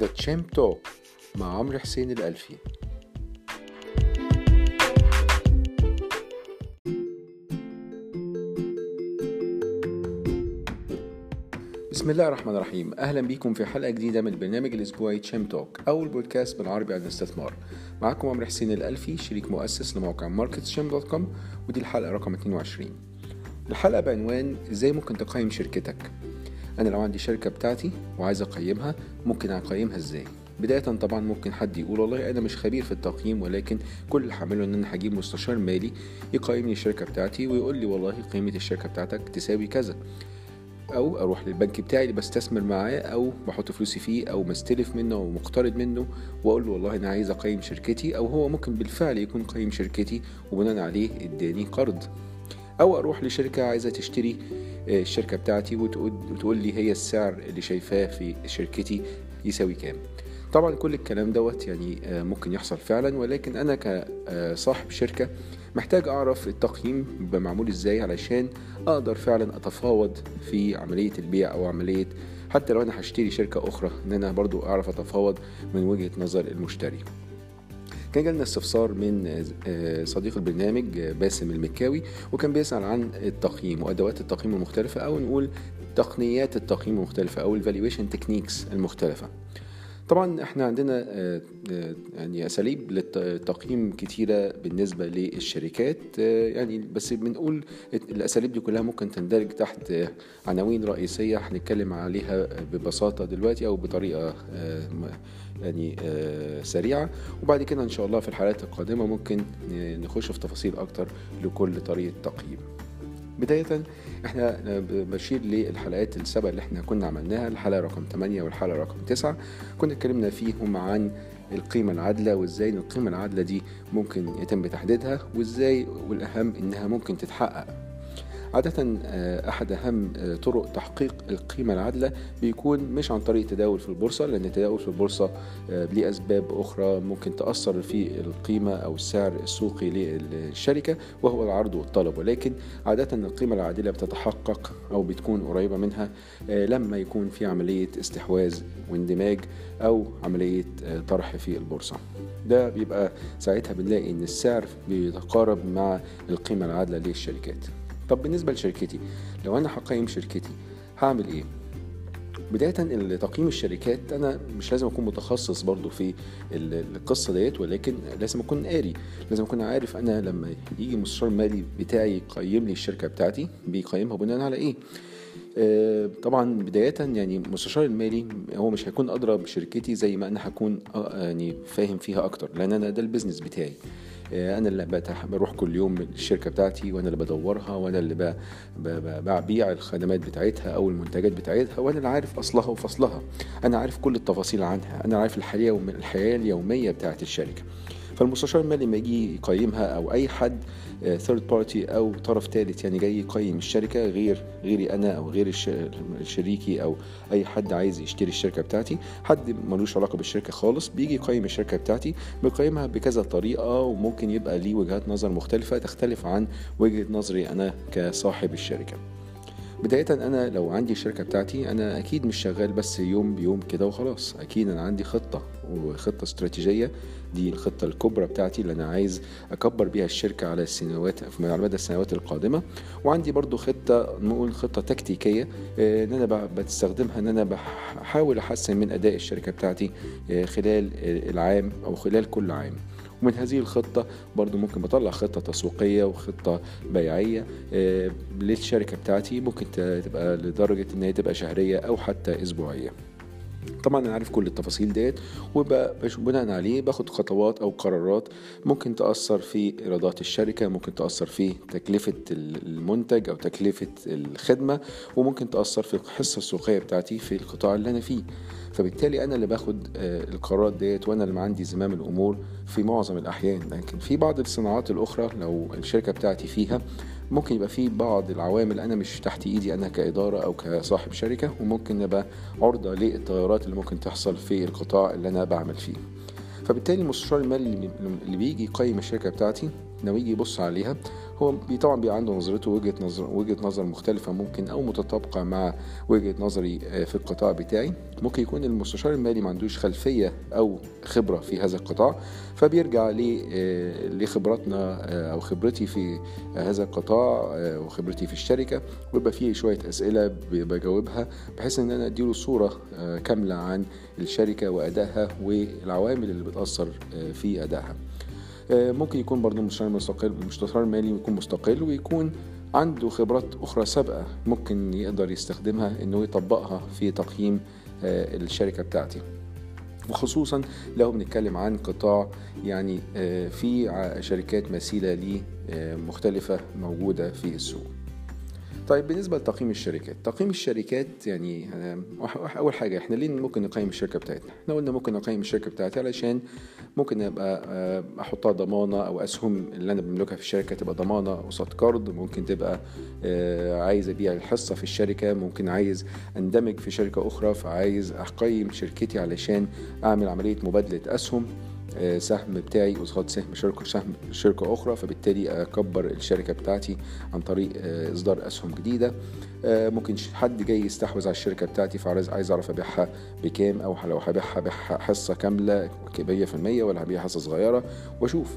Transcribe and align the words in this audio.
The 0.00 0.06
Champ 0.06 0.46
Talk 0.46 0.78
مع 1.36 1.58
عمرو 1.58 1.78
حسين 1.78 2.10
الألفي. 2.10 2.54
بسم 11.92 12.10
الله 12.10 12.28
الرحمن 12.28 12.56
الرحيم. 12.56 12.94
أهلا 12.98 13.20
بيكم 13.20 13.54
في 13.54 13.66
حلقة 13.66 13.90
جديدة 13.90 14.20
من 14.20 14.32
البرنامج 14.32 14.74
الأسبوعي 14.74 15.18
Champ 15.18 15.44
Talk 15.44 15.80
اول 15.88 16.08
بودكاست 16.08 16.58
بالعربي 16.58 16.94
عن 16.94 17.02
الاستثمار 17.02 17.54
معاكم 18.02 18.28
عمرو 18.28 18.46
حسين 18.46 18.72
الألفي 18.72 19.16
شريك 19.16 19.50
مؤسس 19.50 19.96
لموقع 19.96 20.28
MarketChamp 20.28 20.88
dot 20.88 21.08
com 21.08 21.32
ودي 21.68 21.80
الحلقة 21.80 22.10
رقم 22.12 22.34
22 22.34 22.90
الحلقة 23.70 24.00
بعنوان 24.00 24.56
إزاي 24.70 24.92
ممكن 24.92 25.16
تقيم 25.16 25.50
شركتك؟ 25.50 26.10
أنا 26.78 26.88
لو 26.88 27.00
عندي 27.00 27.18
شركة 27.18 27.50
بتاعتي 27.50 27.90
وعايز 28.18 28.42
أقيمها 28.42 28.94
ممكن 29.26 29.50
أقيمها 29.50 29.96
إزاي؟ 29.96 30.24
بداية 30.60 30.78
طبعا 30.80 31.20
ممكن 31.20 31.52
حد 31.52 31.76
يقول 31.76 32.00
والله 32.00 32.30
أنا 32.30 32.40
مش 32.40 32.56
خبير 32.56 32.84
في 32.84 32.92
التقييم 32.92 33.42
ولكن 33.42 33.78
كل 34.10 34.22
اللي 34.22 34.34
هعمله 34.34 34.64
إن 34.64 34.74
أنا 34.74 34.94
هجيب 34.94 35.14
مستشار 35.14 35.58
مالي 35.58 35.92
يقيم 36.32 36.66
لي 36.66 36.72
الشركة 36.72 37.04
بتاعتي 37.04 37.46
ويقول 37.46 37.76
لي 37.76 37.86
والله 37.86 38.12
قيمة 38.32 38.54
الشركة 38.56 38.88
بتاعتك 38.88 39.28
تساوي 39.28 39.66
كذا. 39.66 39.96
أو 40.94 41.18
أروح 41.18 41.46
للبنك 41.46 41.80
بتاعي 41.80 42.02
اللي 42.02 42.14
بستثمر 42.14 42.60
معاه 42.60 42.98
أو 42.98 43.32
بحط 43.48 43.72
فلوسي 43.72 44.00
فيه 44.00 44.28
أو 44.28 44.44
مستلف 44.44 44.96
منه 44.96 45.14
أو 45.14 45.30
مقترض 45.30 45.76
منه 45.76 46.06
وأقول 46.44 46.66
له 46.66 46.72
والله 46.72 46.96
أنا 46.96 47.08
عايز 47.08 47.30
أقيم 47.30 47.60
شركتي 47.60 48.16
أو 48.16 48.26
هو 48.26 48.48
ممكن 48.48 48.74
بالفعل 48.74 49.18
يكون 49.18 49.42
قيم 49.42 49.70
شركتي 49.70 50.22
وبناء 50.52 50.78
عليه 50.78 51.10
اداني 51.20 51.64
قرض. 51.64 52.04
أو 52.80 52.98
أروح 52.98 53.22
لشركة 53.24 53.62
عايزة 53.62 53.90
تشتري 53.90 54.36
الشركة 54.88 55.36
بتاعتي 55.36 55.76
وتقول, 55.76 56.56
لي 56.56 56.74
هي 56.74 56.90
السعر 56.90 57.32
اللي 57.48 57.60
شايفاه 57.60 58.06
في 58.06 58.34
شركتي 58.46 59.02
يساوي 59.44 59.74
كام. 59.74 59.96
طبعا 60.52 60.74
كل 60.74 60.94
الكلام 60.94 61.32
دوت 61.32 61.66
يعني 61.66 61.98
ممكن 62.06 62.52
يحصل 62.52 62.76
فعلا 62.76 63.16
ولكن 63.18 63.56
أنا 63.56 63.74
كصاحب 63.74 64.90
شركة 64.90 65.28
محتاج 65.76 66.08
أعرف 66.08 66.48
التقييم 66.48 67.06
بيبقى 67.20 67.40
معمول 67.40 67.68
إزاي 67.68 68.00
علشان 68.00 68.48
أقدر 68.86 69.14
فعلا 69.14 69.56
أتفاوض 69.56 70.18
في 70.50 70.76
عملية 70.76 71.12
البيع 71.18 71.52
أو 71.52 71.66
عملية 71.66 72.06
حتى 72.50 72.72
لو 72.72 72.82
أنا 72.82 73.00
هشتري 73.00 73.30
شركة 73.30 73.68
أخرى 73.68 73.90
إن 74.06 74.12
أنا 74.12 74.32
برضو 74.32 74.62
أعرف 74.62 74.88
أتفاوض 74.88 75.38
من 75.74 75.82
وجهة 75.82 76.10
نظر 76.18 76.44
المشتري. 76.44 76.98
كان 78.12 78.24
جالنا 78.24 78.42
استفسار 78.42 78.92
من 78.92 79.44
صديق 80.04 80.36
البرنامج 80.36 80.84
باسم 81.00 81.50
المكاوي 81.50 82.02
وكان 82.32 82.52
بيسأل 82.52 82.82
عن 82.82 83.10
التقييم 83.14 83.82
وأدوات 83.82 84.20
التقييم 84.20 84.54
المختلفة 84.54 85.00
أو 85.00 85.18
نقول 85.18 85.50
تقنيات 85.96 86.56
التقييم 86.56 86.96
المختلفة 86.96 87.42
أو 87.42 87.54
ال 87.54 87.59
valuation 87.59 88.08
techniques 88.08 88.66
المختلفة. 88.72 89.28
طبعا 90.08 90.42
إحنا 90.42 90.64
عندنا 90.64 91.06
يعني 92.16 92.46
أساليب 92.46 92.92
للتقييم 92.92 93.92
كتيرة 93.92 94.52
بالنسبة 94.64 95.06
للشركات 95.06 96.18
يعني 96.18 96.78
بس 96.78 97.12
بنقول 97.12 97.64
الأساليب 97.94 98.52
دي 98.52 98.60
كلها 98.60 98.82
ممكن 98.82 99.10
تندرج 99.10 99.48
تحت 99.48 99.92
عناوين 100.46 100.84
رئيسية 100.84 101.38
هنتكلم 101.38 101.92
عليها 101.92 102.48
ببساطة 102.72 103.24
دلوقتي 103.24 103.66
أو 103.66 103.76
بطريقة 103.76 104.34
يعني 105.62 105.96
سريعة. 106.62 107.10
وبعد 107.42 107.62
كده 107.62 107.82
إن 107.82 107.88
شاء 107.88 108.06
الله 108.06 108.20
في 108.20 108.28
الحلقات 108.28 108.62
القادمة 108.64 109.06
ممكن 109.06 109.40
نخش 109.74 110.32
في 110.32 110.38
تفاصيل 110.40 110.76
أكتر 110.76 111.08
لكل 111.44 111.80
طريقة 111.80 112.14
تقييم. 112.22 112.58
بداية 113.38 113.82
إحنا 114.24 114.56
بشير 114.90 115.40
للحلقات 115.42 116.16
السبع 116.16 116.48
اللي 116.48 116.60
إحنا 116.60 116.80
كنا 116.80 117.06
عملناها 117.06 117.48
الحلقة 117.48 117.80
رقم 117.80 118.04
8 118.12 118.42
والحلقة 118.42 118.76
رقم 118.76 118.98
9 119.06 119.36
كنا 119.78 119.92
اتكلمنا 119.92 120.30
فيهم 120.30 120.76
عن 120.76 121.10
القيمة 121.52 121.92
العادلة 121.92 122.34
وإزاي 122.36 122.68
القيمة 122.70 123.08
العادلة 123.10 123.42
دي 123.42 123.62
ممكن 123.92 124.28
يتم 124.42 124.66
تحديدها 124.66 125.20
وإزاي 125.34 125.86
والأهم 126.08 126.52
إنها 126.60 126.86
ممكن 126.86 127.16
تتحقق. 127.16 127.87
عادة 128.54 128.86
أحد 129.48 129.72
أهم 129.72 130.12
طرق 130.42 130.72
تحقيق 130.72 131.14
القيمة 131.30 131.74
العادلة 131.74 132.12
بيكون 132.40 132.80
مش 132.80 133.10
عن 133.10 133.20
طريق 133.20 133.42
التداول 133.42 133.80
في 133.80 133.88
البورصة 133.88 134.26
لأن 134.26 134.44
التداول 134.44 134.78
في 134.78 134.88
البورصة 134.88 135.30
ليه 135.68 136.08
أسباب 136.10 136.44
أخرى 136.50 137.00
ممكن 137.00 137.36
تأثر 137.36 137.82
في 137.82 138.20
القيمة 138.20 138.72
أو 138.74 138.94
السعر 138.94 139.32
السوقي 139.42 139.90
للشركة 139.90 140.96
وهو 141.22 141.44
العرض 141.44 141.74
والطلب. 141.74 142.18
ولكن 142.18 142.52
عادة 142.86 143.08
القيمة 143.16 143.54
العادلة 143.54 143.90
بتتحقق 143.90 144.72
أو 144.90 145.02
بتكون 145.02 145.40
قريبة 145.40 145.76
منها 145.76 146.10
لما 146.48 146.98
يكون 146.98 147.28
في 147.28 147.46
عملية 147.46 147.88
استحواذ 148.00 148.60
واندماج 148.90 149.40
أو 149.80 150.06
عملية 150.24 150.64
طرح 151.08 151.36
في 151.36 151.56
البورصة. 151.56 151.96
ده 152.48 152.68
بيبقى 152.68 153.12
ساعتها 153.38 153.72
بنلاقي 153.72 154.10
إن 154.10 154.22
السعر 154.22 154.64
بيتقارب 154.88 155.58
مع 155.66 156.00
القيمة 156.30 156.66
العادلة 156.66 156.98
للشركات. 156.98 157.64
طب 158.08 158.22
بالنسبة 158.22 158.52
لشركتي 158.52 159.00
لو 159.44 159.58
أنا 159.58 159.68
هقيم 159.78 160.06
شركتي 160.06 160.50
هعمل 160.98 161.26
إيه؟ 161.28 161.44
بداية 162.52 162.70
تقييم 163.16 163.48
الشركات 163.48 164.12
أنا 164.12 164.40
مش 164.58 164.72
لازم 164.72 164.86
أكون 164.86 165.04
متخصص 165.04 165.62
برضو 165.62 165.88
في 165.88 166.14
القصة 166.52 167.32
ديت 167.32 167.60
ولكن 167.60 167.94
لازم 168.20 168.40
أكون 168.40 168.66
قاري. 168.66 168.92
لازم 169.30 169.44
أكون 169.44 169.60
عارف 169.60 169.96
أنا 169.96 170.20
لما 170.20 170.54
يجي 170.78 170.96
مستشار 170.96 171.30
مالي 171.30 171.64
بتاعي 171.78 172.16
يقيم 172.16 172.66
لي 172.66 172.72
الشركة 172.72 173.08
بتاعتي 173.08 173.48
بيقيمها 173.66 174.16
بناء 174.16 174.40
على 174.40 174.56
إيه؟ 174.56 174.74
طبعا 176.22 176.54
بداية 176.54 176.94
يعني 177.00 177.36
المستشار 177.36 177.84
المالي 177.84 178.26
هو 178.54 178.70
مش 178.70 178.88
هيكون 178.88 179.10
أدرى 179.10 179.36
بشركتي 179.36 179.94
زي 179.94 180.16
ما 180.16 180.28
أنا 180.28 180.48
هكون 180.48 180.80
يعني 180.94 181.56
فاهم 181.66 181.98
فيها 181.98 182.24
أكتر 182.24 182.50
لأن 182.54 182.72
أنا 182.72 182.90
ده 182.90 183.02
البيزنس 183.02 183.40
بتاعي. 183.40 183.72
أنا 184.32 184.68
اللي 184.68 185.02
بروح 185.24 185.52
كل 185.52 185.76
يوم 185.76 185.96
الشركة 185.98 186.50
بتاعتي 186.50 186.92
وأنا 186.92 187.06
اللي 187.08 187.16
بدورها 187.24 187.70
وأنا 187.74 187.98
اللي 187.98 188.34
ببيع 189.20 189.70
الخدمات 189.72 190.20
بتاعتها 190.20 190.70
أو 190.70 190.90
المنتجات 190.90 191.32
بتاعتها 191.32 191.78
وأنا 191.78 191.98
اللي 191.98 192.08
عارف 192.08 192.38
أصلها 192.38 192.66
وفصلها. 192.66 193.22
أنا 193.64 193.78
عارف 193.78 193.98
كل 193.98 194.14
التفاصيل 194.14 194.62
عنها. 194.62 195.04
أنا 195.04 195.18
عارف 195.18 195.38
الحياة 195.38 195.78
الحياة 195.88 196.36
اليومية 196.36 196.90
بتاعت 196.90 197.22
الشركة. 197.22 197.62
فالمستشار 198.18 198.62
المالي 198.62 198.86
لما 198.86 198.96
يجي 198.96 199.34
يقيمها 199.34 199.86
أو 199.86 200.12
أي 200.12 200.28
حد 200.28 200.58
third 201.16 201.46
party 201.46 201.84
أو 201.84 202.14
طرف 202.14 202.46
ثالث 202.46 202.84
يعني 202.84 202.98
جاي 202.98 203.18
يقيم 203.18 203.56
الشركة 203.56 204.06
غير 204.06 204.44
غيري 204.64 204.90
أنا 204.90 205.12
أو 205.12 205.30
غير 205.30 205.52
شريكي 206.22 206.82
أو 206.82 206.96
أي 207.32 207.44
حد 207.44 207.72
عايز 207.72 208.00
يشتري 208.00 208.28
الشركة 208.28 208.62
بتاعتي. 208.62 208.98
حد 209.24 209.56
ملوش 209.68 209.96
علاقة 209.96 210.16
بالشركة 210.16 210.52
خالص 210.52 210.88
بيجي 210.88 211.14
يقيم 211.14 211.44
الشركة 211.44 211.76
بتاعتي 211.76 212.14
بيقيمها 212.42 212.86
بكذا 212.86 213.22
طريقة 213.22 213.80
وممكن 213.80 214.30
يبقى 214.30 214.58
ليه 214.58 214.74
وجهات 214.74 215.08
نظر 215.08 215.28
مختلفة 215.28 215.78
تختلف 215.78 216.26
عن 216.26 216.46
وجهة 216.78 217.06
نظري 217.10 217.48
أنا 217.48 217.74
كصاحب 217.92 218.52
الشركة. 218.52 218.96
بداية 219.82 220.06
أنا 220.10 220.48
لو 220.48 220.70
عندي 220.70 220.92
الشركة 220.92 221.24
بتاعتي 221.24 221.70
أنا 221.70 221.98
أكيد 221.98 222.26
مش 222.26 222.36
شغال 222.36 222.72
بس 222.72 223.00
يوم 223.00 223.34
بيوم 223.34 223.60
كده 223.60 223.86
وخلاص. 223.86 224.36
أكيد 224.40 224.68
أنا 224.68 224.80
عندي 224.80 225.04
خطة 225.04 225.42
وخطة 225.70 226.24
استراتيجية. 226.24 226.90
دي 227.34 227.48
الخطة 227.48 227.84
الكبرى 227.84 228.26
بتاعتي 228.26 228.62
اللي 228.62 228.72
أنا 228.72 228.86
عايز 228.86 229.22
أكبر 229.52 229.88
بيها 229.88 230.04
الشركة 230.04 230.46
على 230.46 230.62
السنوات 230.62 231.20
على 231.40 231.62
مدى 231.62 231.74
السنوات 231.74 232.12
القادمة. 232.12 232.62
وعندي 233.04 233.32
برضو 233.32 233.56
خطة 233.56 234.18
نقول 234.22 234.52
خطة 234.52 234.80
تكتيكية 234.82 235.48
إن 235.78 236.12
أنا 236.12 236.48
بستخدمها 236.56 237.18
إن 237.18 237.28
أنا 237.28 237.44
بحاول 237.44 238.38
أحسن 238.38 238.76
من 238.76 238.90
أداء 238.92 239.14
الشركة 239.14 239.52
بتاعتي 239.52 239.90
خلال 240.44 240.90
العام 241.30 241.72
أو 241.84 241.94
خلال 241.94 242.30
كل 242.30 242.50
عام. 242.50 242.74
ومن 243.22 243.34
هذه 243.34 243.58
الخطة. 243.58 244.06
برضو 244.36 244.58
ممكن 244.58 244.82
بطلع 244.82 245.10
خطة 245.10 245.40
تسويقية 245.40 246.04
وخطة 246.04 246.60
بيعية. 246.90 247.46
للشركة 248.40 248.96
بتاعتي 248.96 249.40
ممكن 249.40 249.70
تبقى 250.04 250.36
لدرجة 250.36 250.86
ان 250.94 251.02
هي 251.02 251.12
تبقى 251.12 251.34
شهرية 251.34 251.78
أو 251.78 251.96
حتى 251.96 252.42
أسبوعية. 252.42 252.90
طبعا 253.84 254.00
أنا 254.06 254.12
عارف 254.12 254.30
كل 254.30 254.46
التفاصيل 254.46 254.92
ديت 254.92 255.20
وبناء 255.54 256.50
عليه 256.50 256.82
باخد 256.82 257.10
خطوات 257.10 257.58
أو 257.58 257.70
قرارات 257.70 258.28
ممكن 258.64 258.94
تأثر 258.94 259.38
في 259.38 259.74
إيرادات 259.80 260.20
الشركة 260.20 260.68
ممكن 260.68 260.94
تأثر 260.94 261.26
في 261.26 261.54
تكلفة 261.72 262.12
المنتج 262.30 263.28
أو 263.28 263.36
تكلفة 263.36 263.86
الخدمة 264.06 264.80
وممكن 265.16 265.50
تأثر 265.50 265.82
في 265.82 265.94
الحصه 265.94 266.38
السوقية 266.38 266.78
بتاعتي 266.78 267.18
في 267.18 267.34
القطاع 267.34 267.74
اللي 267.74 267.90
أنا 267.90 268.00
فيه. 268.00 268.22
فبالتالي 268.72 269.24
أنا 269.24 269.34
اللي 269.34 269.46
باخد 269.46 269.88
القرارات 269.96 270.72
ديت 270.72 271.08
وأنا 271.08 271.24
اللي 271.24 271.40
عندي 271.40 271.64
زمام 271.64 271.92
الأمور 271.92 272.36
في 272.66 272.82
معظم 272.82 273.18
الأحيان. 273.18 273.60
لكن 273.72 273.98
في 273.98 274.16
بعض 274.16 274.40
الصناعات 274.40 274.90
الأخرى 274.90 275.30
لو 275.40 275.68
الشركة 275.74 276.12
بتاعتي 276.12 276.46
فيها 276.46 276.80
ممكن 277.30 277.54
يبقى 277.54 277.68
في 277.68 277.88
بعض 277.88 278.30
العوامل 278.30 278.80
أنا 278.80 278.94
مش 278.94 279.20
تحت 279.20 279.46
إيدي 279.46 279.74
أنا 279.74 279.88
كإدارة 279.88 280.38
أو 280.38 280.52
كصاحب 280.52 281.12
شركة 281.12 281.50
وممكن 281.60 281.98
نبقى 281.98 282.26
عرضة 282.62 282.94
للتغيرات 282.94 283.64
اللي 283.64 283.76
ممكن 283.76 284.00
تحصل 284.00 284.36
في 284.36 284.64
القطاع 284.64 285.10
اللي 285.10 285.28
أنا 285.28 285.44
بعمل 285.44 285.74
فيه. 285.74 285.94
فبالتالي 286.64 287.02
المستشار 287.02 287.40
المالي 287.40 287.90
اللي 288.26 288.36
بيجي 288.36 288.64
يقيم 288.64 288.98
الشركة 288.98 289.30
بتاعتي 289.30 289.70
لما 290.04 290.18
يجي 290.18 290.30
يبص 290.30 290.60
عليها 290.60 290.96
هو 291.42 291.54
طبعا 291.80 292.00
بيبقى 292.00 292.16
عنده 292.16 292.32
نظرته 292.32 292.70
وجهة 292.70 292.94
نظر 293.00 293.30
وجهة 293.30 293.56
نظر 293.62 293.82
مختلفة 293.82 294.32
ممكن 294.32 294.68
أو 294.68 294.82
متطابقة 294.82 295.42
مع 295.42 295.74
وجهة 296.08 296.34
نظري 296.38 296.78
في 296.78 297.14
القطاع 297.14 297.52
بتاعي. 297.52 297.92
ممكن 298.22 298.42
يكون 298.42 298.64
المستشار 298.64 299.12
المالي 299.12 299.40
ما 299.40 299.48
عندوش 299.48 299.78
خلفية 299.78 300.32
أو 300.52 300.78
خبرة 301.04 301.36
في 301.36 301.60
هذا 301.60 301.76
القطاع 301.76 302.16
فبيرجع 302.56 303.10
لخبراتنا 304.10 304.94
أو 305.32 305.40
خبرتي 305.40 305.86
في 305.86 306.18
هذا 306.54 306.82
القطاع 306.82 307.54
وخبرتي 307.78 308.26
في 308.26 308.32
الشركة. 308.32 308.82
ويبقى 309.12 309.32
فيه 309.32 309.52
شوية 309.52 309.78
أسئلة 309.88 310.26
بجاوبها 310.52 311.28
بحيث 311.58 311.78
إن 311.78 311.90
أنا 311.90 312.06
أديله 312.06 312.32
صورة 312.32 312.72
كاملة 313.24 313.54
عن 313.54 313.84
الشركة 314.18 314.68
وأدائها 314.68 315.28
والعوامل 315.42 316.30
اللي 316.30 316.44
بتأثر 316.44 316.88
في 317.32 317.64
أدائها. 317.64 317.96
ممكن 318.70 319.18
يكون 319.18 319.42
برضه 319.42 319.62
مستشار 319.62 319.88
مستقل 319.88 320.32
المستشار 320.42 320.82
المالي 320.82 321.10
يكون 321.10 321.34
مستقل 321.34 321.82
ويكون 321.82 322.32
عنده 322.74 323.08
خبرات 323.08 323.54
أخرى 323.62 323.86
سابقة 323.86 324.26
ممكن 324.46 324.94
يقدر 324.94 325.30
يستخدمها 325.30 326.02
إنه 326.02 326.22
يطبقها 326.24 326.82
في 326.98 327.10
تقييم 327.10 327.60
الشركة 328.02 328.82
بتاعتي. 328.82 329.20
وخصوصا 330.10 330.62
لو 330.96 331.12
بنتكلم 331.12 331.56
عن 331.56 331.76
قطاع 331.76 332.28
يعني 332.64 333.00
في 333.50 333.92
شركات 334.20 334.70
مثيلة 334.70 335.14
ليه 335.14 335.40
مختلفة 335.96 336.60
موجودة 336.80 337.30
في 337.30 337.54
السوق. 337.54 337.86
طيب 338.88 339.06
بالنسبة 339.06 339.36
لتقييم 339.36 339.70
الشركات 339.70 340.16
تقييم 340.24 340.50
الشركات 340.50 341.26
يعني 341.26 341.66
أول 342.56 342.74
حاجة 342.74 342.98
إحنا 342.98 343.16
ليه 343.16 343.28
ممكن 343.28 343.62
نقيم 343.62 343.88
الشركة 343.88 344.18
بتاعتنا؟ 344.18 344.50
إحنا 344.62 344.74
قلنا 344.74 344.90
ممكن 344.90 345.12
نقيم 345.12 345.40
الشركة 345.40 345.70
بتاعتي 345.70 345.98
علشان 346.00 346.40
ممكن 346.96 347.22
أبقى 347.22 348.02
أحطها 348.20 348.52
ضمانة 348.52 349.00
أو 349.06 349.20
أسهم 349.20 349.68
اللي 349.72 349.92
أنا 349.92 350.00
بملكها 350.00 350.36
في 350.36 350.42
الشركة 350.42 350.76
تبقى 350.76 350.94
ضمانة 350.94 351.34
قصاد 351.34 351.72
قرض 351.72 352.10
ممكن 352.10 352.44
تبقى 352.44 352.80
عايز 353.86 354.08
أبيع 354.08 354.32
الحصة 354.32 354.74
في 354.74 354.82
الشركة 354.82 355.34
ممكن 355.34 355.68
عايز 355.68 356.04
أندمج 356.36 356.80
في 356.80 356.90
شركة 356.90 357.26
أخرى 357.26 357.54
فعايز 357.54 358.12
أقيم 358.12 358.70
شركتي 358.72 359.18
علشان 359.18 359.66
أعمل 360.04 360.28
عملية 360.28 360.56
مبادلة 360.62 361.00
أسهم. 361.06 361.46
سهم 362.18 362.54
بتاعي 362.54 362.94
قصاد 362.94 363.30
سهم 363.30 363.54
شركة 363.54 363.84
سهم 363.84 364.12
شركة 364.30 364.72
أخرى 364.74 364.96
فبالتالي 364.96 365.62
أكبر 365.62 366.04
الشركة 366.04 366.52
بتاعتي 366.52 366.96
عن 367.34 367.40
طريق 367.40 367.70
إصدار 368.12 368.46
أسهم 368.46 368.70
جديدة. 368.70 369.12
ممكن 369.64 370.14
حد 370.34 370.62
جاي 370.62 370.80
يستحوذ 370.80 371.22
على 371.22 371.30
الشركة 371.30 371.66
بتاعتي 371.66 371.98
فعايز 371.98 372.28
عايز 372.28 372.50
أعرف 372.50 372.70
أبيعها 372.70 373.08
بكام 373.42 373.80
أو 373.80 373.96
لو 374.06 374.18
هبيعها 374.18 374.98
حصة 374.98 375.34
كاملة 375.34 375.90
مية 376.18 376.44
في 376.44 376.54
المية 376.54 376.82
ولا 376.82 377.02
هبيع 377.02 377.20
حصة 377.20 377.40
صغيرة؟ 377.40 377.82
وأشوف. 378.20 378.56